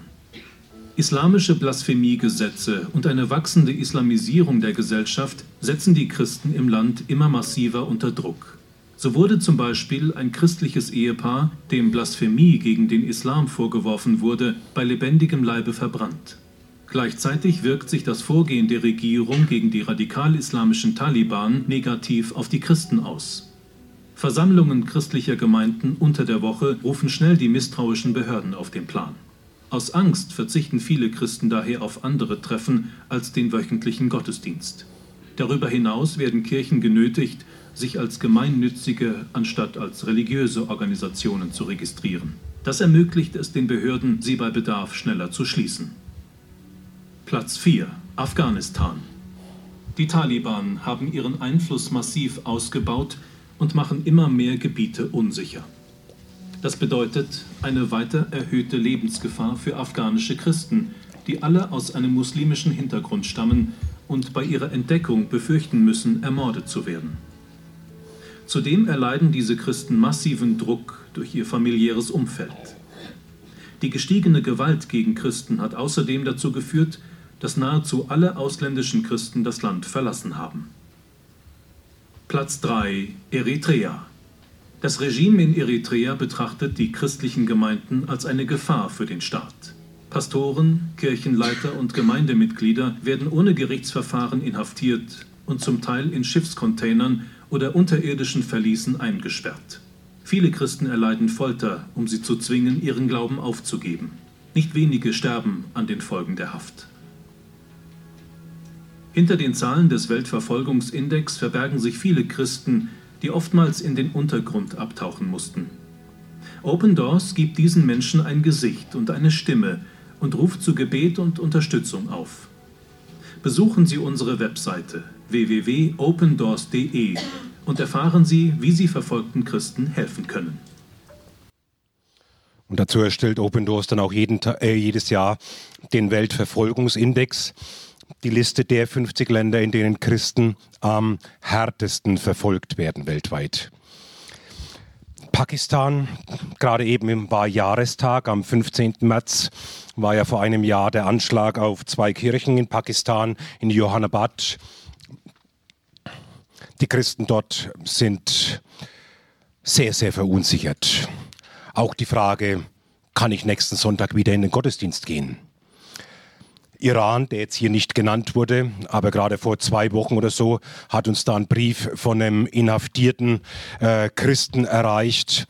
Islamische 0.95 1.56
Blasphemiegesetze 1.56 2.89
und 2.93 3.08
eine 3.08 3.32
wachsende 3.32 3.74
Islamisierung 3.74 4.62
der 4.62 4.74
Gesellschaft 4.74 5.43
setzen 5.62 5.95
die 5.95 6.08
Christen 6.08 6.54
im 6.54 6.69
Land 6.69 7.06
immer 7.08 7.28
massiver 7.28 7.88
unter 7.88 8.12
Druck. 8.12 8.60
So 8.97 9.15
wurde 9.15 9.39
zum 9.39 9.58
Beispiel 9.58 10.13
ein 10.13 10.32
christliches 10.32 10.91
Ehepaar, 10.91 11.50
dem 11.71 11.89
Blasphemie 11.89 12.60
gegen 12.60 12.88
den 12.88 13.04
Islam 13.04 13.47
vorgeworfen 13.47 14.21
wurde, 14.21 14.54
bei 14.76 14.84
lebendigem 14.84 15.43
Leibe 15.43 15.74
verbrannt. 15.74 16.38
Gleichzeitig 16.91 17.63
wirkt 17.63 17.89
sich 17.89 18.04
das 18.04 18.21
Vorgehen 18.21 18.67
der 18.67 18.84
Regierung 18.84 19.47
gegen 19.47 19.71
die 19.71 19.80
radikal-islamischen 19.80 20.93
Taliban 20.93 21.63
negativ 21.69 22.36
auf 22.36 22.49
die 22.49 22.60
Christen 22.60 22.99
aus. 22.99 23.54
Versammlungen 24.13 24.86
christlicher 24.86 25.38
Gemeinden 25.38 25.95
unter 25.97 26.25
der 26.25 26.41
Woche 26.41 26.77
rufen 26.84 27.08
schnell 27.08 27.38
die 27.38 27.47
misstrauischen 27.47 28.12
Behörden 28.12 28.54
auf 28.54 28.71
den 28.71 28.88
Plan. 28.88 29.15
Aus 29.69 29.91
Angst 29.91 30.34
verzichten 30.34 30.82
viele 30.82 31.10
Christen 31.12 31.49
daher 31.49 31.82
auf 31.82 32.04
andere 32.04 32.41
Treffen 32.41 32.89
als 33.08 33.32
den 33.32 33.54
wöchentlichen 33.54 34.10
Gottesdienst. 34.10 34.86
Darüber 35.38 35.69
hinaus 35.69 36.17
werden 36.17 36.43
Kirchen 36.43 36.82
genötigt, 36.82 37.45
sich 37.73 37.99
als 37.99 38.19
gemeinnützige 38.19 39.27
anstatt 39.32 39.77
als 39.77 40.08
religiöse 40.08 40.69
Organisationen 40.69 41.54
zu 41.54 41.63
registrieren. 41.63 42.34
Das 42.65 42.82
ermöglicht 42.82 43.38
es 43.38 43.54
den 43.54 43.67
Behörden, 43.67 44.21
sie 44.21 44.36
bei 44.36 44.49
Bedarf 44.49 44.93
schneller 44.93 45.32
zu 45.32 45.45
schließen. 45.45 46.00
Platz 47.31 47.55
4. 47.55 47.87
Afghanistan. 48.17 48.99
Die 49.97 50.07
Taliban 50.07 50.85
haben 50.85 51.13
ihren 51.13 51.41
Einfluss 51.41 51.89
massiv 51.89 52.41
ausgebaut 52.43 53.15
und 53.57 53.73
machen 53.73 54.01
immer 54.03 54.27
mehr 54.27 54.57
Gebiete 54.57 55.07
unsicher. 55.07 55.63
Das 56.61 56.75
bedeutet 56.75 57.45
eine 57.61 57.89
weiter 57.89 58.27
erhöhte 58.31 58.75
Lebensgefahr 58.75 59.55
für 59.55 59.77
afghanische 59.77 60.35
Christen, 60.35 60.93
die 61.25 61.41
alle 61.41 61.71
aus 61.71 61.95
einem 61.95 62.13
muslimischen 62.13 62.73
Hintergrund 62.73 63.25
stammen 63.25 63.75
und 64.09 64.33
bei 64.33 64.43
ihrer 64.43 64.73
Entdeckung 64.73 65.29
befürchten 65.29 65.85
müssen, 65.85 66.23
ermordet 66.23 66.67
zu 66.67 66.85
werden. 66.85 67.15
Zudem 68.45 68.89
erleiden 68.89 69.31
diese 69.31 69.55
Christen 69.55 69.97
massiven 69.97 70.57
Druck 70.57 70.99
durch 71.13 71.33
ihr 71.33 71.45
familiäres 71.45 72.11
Umfeld. 72.11 72.75
Die 73.81 73.89
gestiegene 73.89 74.41
Gewalt 74.41 74.89
gegen 74.89 75.15
Christen 75.15 75.61
hat 75.61 75.75
außerdem 75.75 76.25
dazu 76.25 76.51
geführt, 76.51 76.99
dass 77.41 77.58
nahezu 77.58 78.06
alle 78.08 78.38
ausländischen 78.38 79.04
Christen 79.04 79.43
das 79.43 79.62
Land 79.62 79.86
verlassen 79.86 80.38
haben. 80.38 80.69
Platz 82.30 82.62
3 82.62 83.10
Eritrea 83.32 84.06
Das 84.80 85.01
Regime 85.01 85.43
in 85.43 85.58
Eritrea 85.58 86.15
betrachtet 86.15 86.77
die 86.77 86.93
christlichen 86.93 87.45
Gemeinden 87.45 88.08
als 88.08 88.25
eine 88.25 88.45
Gefahr 88.45 88.89
für 88.89 89.06
den 89.06 89.19
Staat. 89.19 89.75
Pastoren, 90.10 90.91
Kirchenleiter 90.97 91.77
und 91.77 91.93
Gemeindemitglieder 91.93 92.95
werden 93.01 93.27
ohne 93.27 93.54
Gerichtsverfahren 93.54 94.41
inhaftiert 94.43 95.25
und 95.45 95.62
zum 95.62 95.82
Teil 95.82 96.13
in 96.13 96.23
Schiffscontainern 96.23 97.25
oder 97.49 97.75
unterirdischen 97.75 98.43
Verließen 98.43 99.01
eingesperrt. 99.01 99.82
Viele 100.23 100.51
Christen 100.51 100.86
erleiden 100.86 101.27
Folter, 101.27 101.89
um 101.95 102.08
sie 102.08 102.21
zu 102.21 102.38
zwingen, 102.38 102.82
ihren 102.82 103.08
Glauben 103.08 103.39
aufzugeben. 103.39 104.12
Nicht 104.54 104.75
wenige 104.75 105.12
sterben 105.13 105.65
an 105.73 105.88
den 105.88 106.01
Folgen 106.01 106.36
der 106.36 106.54
Haft. 106.54 106.88
Hinter 109.13 109.36
den 109.36 109.54
Zahlen 109.54 109.89
des 109.89 110.10
Weltverfolgungsindex 110.10 111.38
verbergen 111.38 111.80
sich 111.80 111.97
viele 111.97 112.26
Christen, 112.26 112.89
die 113.21 113.32
oftmals 113.32 113.82
in 113.82 113.95
den 113.95 114.12
Untergrund 114.12 114.78
abtauchen 114.78 115.28
mussten. 115.28 115.69
Open 116.63 116.95
Doors 116.95 117.36
gibt 117.36 117.58
diesen 117.58 117.86
Menschen 117.86 118.21
ein 118.21 118.41
Gesicht 118.41 118.95
und 118.95 119.12
eine 119.12 119.32
Stimme, 119.32 119.82
und 120.21 120.36
ruft 120.36 120.62
zu 120.62 120.74
Gebet 120.76 121.19
und 121.19 121.39
Unterstützung 121.39 122.10
auf. 122.10 122.47
Besuchen 123.43 123.86
Sie 123.86 123.97
unsere 123.97 124.39
Webseite 124.39 125.04
www.opendoors.de 125.30 127.15
und 127.65 127.80
erfahren 127.80 128.24
Sie, 128.24 128.54
wie 128.60 128.71
Sie 128.71 128.88
verfolgten 128.88 129.43
Christen 129.43 129.88
helfen 129.88 130.28
können. 130.28 130.60
Und 132.67 132.80
dazu 132.80 133.00
erstellt 133.00 133.39
Open 133.39 133.65
Doors 133.65 133.88
dann 133.88 134.00
auch 134.00 134.13
jeden, 134.13 134.39
äh, 134.62 134.76
jedes 134.76 135.10
Jahr 135.10 135.38
den 135.91 136.12
Weltverfolgungsindex, 136.12 137.54
die 138.24 138.30
Liste 138.30 138.65
der 138.65 138.88
50 138.88 139.30
Länder, 139.30 139.62
in 139.62 139.71
denen 139.71 140.00
Christen 140.00 140.56
am 140.80 141.19
härtesten 141.41 142.17
verfolgt 142.17 142.78
werden 142.78 143.08
weltweit. 143.08 143.71
Pakistan, 145.32 146.08
gerade 146.60 146.86
eben 146.86 147.32
war 147.32 147.47
Jahrestag 147.47 148.28
am 148.28 148.43
15. 148.43 148.95
März, 149.00 149.50
war 149.95 150.15
ja 150.15 150.26
vor 150.26 150.41
einem 150.41 150.63
Jahr 150.63 150.91
der 150.91 151.06
Anschlag 151.06 151.58
auf 151.58 151.86
zwei 151.86 152.13
Kirchen 152.13 152.58
in 152.58 152.67
Pakistan, 152.67 153.38
in 153.60 153.69
Johannabad. 153.69 154.58
Die 156.82 156.88
Christen 156.88 157.28
dort 157.28 157.71
sind 157.84 158.62
sehr, 159.63 159.93
sehr 159.93 160.12
verunsichert. 160.12 161.08
Auch 161.74 161.93
die 161.93 162.06
Frage, 162.06 162.63
kann 163.13 163.32
ich 163.32 163.45
nächsten 163.45 163.76
Sonntag 163.76 164.15
wieder 164.15 164.34
in 164.34 164.41
den 164.41 164.52
Gottesdienst 164.52 165.06
gehen? 165.06 165.38
Iran, 166.81 167.29
der 167.29 167.39
jetzt 167.39 167.55
hier 167.55 167.69
nicht 167.69 167.95
genannt 167.95 168.35
wurde, 168.35 168.71
aber 168.89 169.11
gerade 169.11 169.37
vor 169.37 169.59
zwei 169.59 169.91
Wochen 169.91 170.17
oder 170.17 170.29
so 170.29 170.59
hat 170.89 171.07
uns 171.07 171.23
da 171.23 171.35
ein 171.35 171.47
Brief 171.47 171.89
von 171.95 172.21
einem 172.21 172.45
inhaftierten 172.47 173.41
äh, 173.79 174.09
Christen 174.09 174.65
erreicht, 174.65 175.47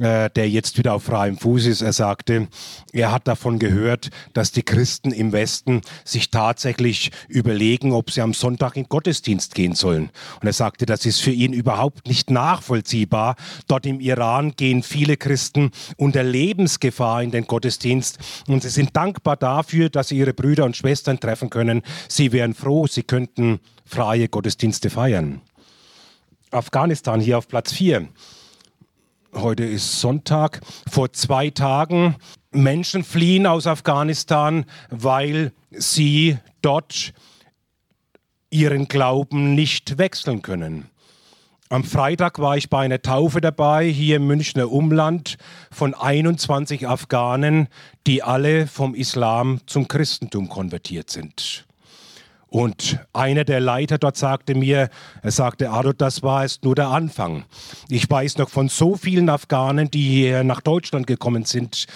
äh, 0.00 0.30
der 0.30 0.48
jetzt 0.48 0.78
wieder 0.78 0.94
auf 0.94 1.04
freiem 1.04 1.36
Fuß 1.36 1.66
ist. 1.66 1.82
Er 1.82 1.92
sagte, 1.92 2.48
er 2.92 3.12
hat 3.12 3.28
davon 3.28 3.58
gehört, 3.58 4.10
dass 4.32 4.50
die 4.50 4.62
Christen 4.62 5.12
im 5.12 5.32
Westen 5.32 5.82
sich 6.04 6.30
tatsächlich 6.30 7.10
überlegen, 7.28 7.92
ob 7.92 8.10
sie 8.10 8.22
am 8.22 8.32
Sonntag 8.32 8.76
in 8.76 8.88
Gottesdienst 8.88 9.54
gehen 9.54 9.74
sollen. 9.74 10.10
Und 10.40 10.46
er 10.46 10.54
sagte, 10.54 10.86
das 10.86 11.04
ist 11.04 11.20
für 11.20 11.32
ihn 11.32 11.52
überhaupt 11.52 12.08
nicht 12.08 12.30
nachvollziehbar. 12.30 13.36
Dort 13.68 13.84
im 13.84 14.00
Iran 14.00 14.54
gehen 14.56 14.82
viele 14.82 15.18
Christen 15.18 15.70
unter 15.98 16.22
Lebensgefahr 16.22 17.22
in 17.22 17.30
den 17.30 17.46
Gottesdienst 17.46 18.18
und 18.48 18.62
sie 18.62 18.70
sind 18.70 18.96
dankbar 18.96 19.36
dafür, 19.36 19.90
dass 19.90 20.08
sie 20.08 20.16
ihre 20.16 20.32
Brüder 20.32 20.64
und 20.64 20.78
Schwestern 20.78 21.20
treffen 21.20 21.50
können. 21.50 21.82
Sie 22.08 22.32
wären 22.32 22.54
froh, 22.54 22.86
sie 22.86 23.02
könnten 23.02 23.60
freie 23.84 24.28
Gottesdienste 24.28 24.88
feiern. 24.88 25.42
Afghanistan 26.50 27.20
hier 27.20 27.36
auf 27.36 27.48
Platz 27.48 27.72
4 27.72 28.08
heute 29.34 29.64
ist 29.64 30.00
Sonntag, 30.00 30.60
vor 30.90 31.12
zwei 31.12 31.50
Tagen 31.50 32.16
Menschen 32.52 33.04
fliehen 33.04 33.46
aus 33.46 33.66
Afghanistan, 33.66 34.64
weil 34.90 35.52
sie 35.70 36.38
dort 36.62 37.12
ihren 38.50 38.88
Glauben 38.88 39.54
nicht 39.54 39.98
wechseln 39.98 40.42
können. 40.42 40.90
Am 41.68 41.84
Freitag 41.84 42.40
war 42.40 42.56
ich 42.56 42.68
bei 42.68 42.80
einer 42.80 43.00
Taufe 43.00 43.40
dabei, 43.40 43.86
hier 43.86 44.16
im 44.16 44.26
Münchner 44.26 44.72
Umland, 44.72 45.36
von 45.70 45.94
21 45.94 46.88
Afghanen, 46.88 47.68
die 48.08 48.24
alle 48.24 48.66
vom 48.66 48.96
Islam 48.96 49.60
zum 49.66 49.86
Christentum 49.86 50.48
konvertiert 50.48 51.10
sind. 51.10 51.68
Und 52.50 52.98
einer 53.12 53.44
der 53.44 53.60
Leiter 53.60 53.96
dort 53.96 54.16
sagte 54.16 54.56
mir, 54.56 54.90
er 55.22 55.30
sagte, 55.30 55.70
Ado, 55.70 55.92
das 55.92 56.24
war 56.24 56.42
erst 56.42 56.64
nur 56.64 56.74
der 56.74 56.88
Anfang. 56.88 57.44
Ich 57.88 58.10
weiß 58.10 58.38
noch 58.38 58.50
von 58.50 58.68
so 58.68 58.96
vielen 58.96 59.28
Afghanen, 59.28 59.88
die 59.88 60.02
hier 60.02 60.42
nach 60.42 60.60
Deutschland 60.60 61.06
gekommen 61.06 61.44
sind, 61.44 61.86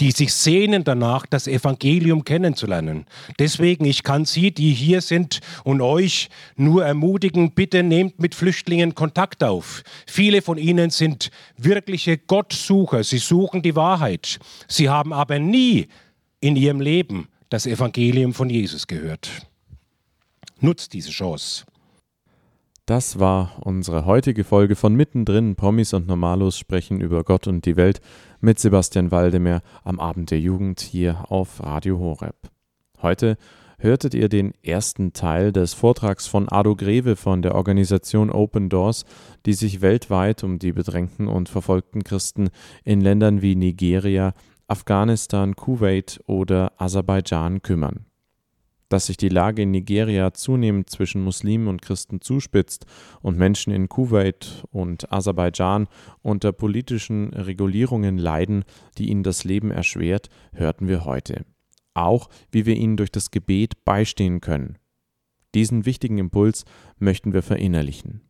die 0.00 0.10
sich 0.10 0.34
sehnen 0.34 0.84
danach, 0.84 1.24
das 1.24 1.46
Evangelium 1.46 2.24
kennenzulernen. 2.24 3.06
Deswegen, 3.38 3.86
ich 3.86 4.02
kann 4.02 4.26
Sie, 4.26 4.52
die 4.52 4.74
hier 4.74 5.00
sind 5.00 5.40
und 5.64 5.80
euch 5.80 6.28
nur 6.56 6.84
ermutigen, 6.84 7.52
bitte 7.52 7.82
nehmt 7.82 8.20
mit 8.20 8.34
Flüchtlingen 8.34 8.94
Kontakt 8.94 9.42
auf. 9.42 9.82
Viele 10.06 10.42
von 10.42 10.58
ihnen 10.58 10.90
sind 10.90 11.30
wirkliche 11.56 12.18
Gottsucher. 12.18 13.02
Sie 13.02 13.18
suchen 13.18 13.62
die 13.62 13.76
Wahrheit. 13.76 14.38
Sie 14.68 14.90
haben 14.90 15.14
aber 15.14 15.38
nie 15.38 15.88
in 16.40 16.56
ihrem 16.56 16.82
Leben 16.82 17.28
das 17.48 17.64
Evangelium 17.64 18.34
von 18.34 18.50
Jesus 18.50 18.86
gehört. 18.86 19.30
Nutzt 20.64 20.92
diese 20.92 21.10
Chance. 21.10 21.64
Das 22.86 23.18
war 23.18 23.56
unsere 23.64 24.06
heutige 24.06 24.44
Folge 24.44 24.76
von 24.76 24.94
Mittendrin. 24.94 25.56
Promis 25.56 25.92
und 25.92 26.06
Normalos 26.06 26.56
sprechen 26.56 27.00
über 27.00 27.24
Gott 27.24 27.48
und 27.48 27.66
die 27.66 27.74
Welt 27.74 28.00
mit 28.40 28.60
Sebastian 28.60 29.10
Waldemar 29.10 29.62
am 29.82 29.98
Abend 29.98 30.30
der 30.30 30.38
Jugend 30.38 30.80
hier 30.80 31.24
auf 31.32 31.60
Radio 31.64 31.98
Horeb. 31.98 32.36
Heute 33.02 33.38
hörtet 33.78 34.14
ihr 34.14 34.28
den 34.28 34.52
ersten 34.62 35.12
Teil 35.12 35.50
des 35.50 35.74
Vortrags 35.74 36.28
von 36.28 36.48
Ado 36.48 36.76
Greve 36.76 37.16
von 37.16 37.42
der 37.42 37.56
Organisation 37.56 38.30
Open 38.30 38.68
Doors, 38.68 39.04
die 39.46 39.54
sich 39.54 39.80
weltweit 39.80 40.44
um 40.44 40.60
die 40.60 40.70
bedrängten 40.70 41.26
und 41.26 41.48
verfolgten 41.48 42.04
Christen 42.04 42.50
in 42.84 43.00
Ländern 43.00 43.42
wie 43.42 43.56
Nigeria, 43.56 44.32
Afghanistan, 44.68 45.56
Kuwait 45.56 46.20
oder 46.26 46.70
Aserbaidschan 46.80 47.62
kümmern 47.62 48.06
dass 48.92 49.06
sich 49.06 49.16
die 49.16 49.30
Lage 49.30 49.62
in 49.62 49.70
Nigeria 49.70 50.34
zunehmend 50.34 50.90
zwischen 50.90 51.22
Muslimen 51.22 51.66
und 51.66 51.80
Christen 51.80 52.20
zuspitzt 52.20 52.84
und 53.22 53.38
Menschen 53.38 53.72
in 53.72 53.88
Kuwait 53.88 54.64
und 54.70 55.10
Aserbaidschan 55.10 55.88
unter 56.20 56.52
politischen 56.52 57.32
Regulierungen 57.32 58.18
leiden, 58.18 58.64
die 58.98 59.08
ihnen 59.08 59.22
das 59.22 59.44
Leben 59.44 59.70
erschwert, 59.70 60.28
hörten 60.52 60.88
wir 60.88 61.06
heute. 61.06 61.46
Auch 61.94 62.28
wie 62.50 62.66
wir 62.66 62.76
ihnen 62.76 62.98
durch 62.98 63.10
das 63.10 63.30
Gebet 63.30 63.84
beistehen 63.86 64.42
können. 64.42 64.76
Diesen 65.54 65.86
wichtigen 65.86 66.18
Impuls 66.18 66.64
möchten 66.98 67.32
wir 67.32 67.42
verinnerlichen. 67.42 68.20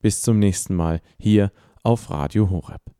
Bis 0.00 0.20
zum 0.20 0.38
nächsten 0.38 0.74
Mal 0.74 1.00
hier 1.18 1.50
auf 1.82 2.10
Radio 2.10 2.50
Horeb. 2.50 2.92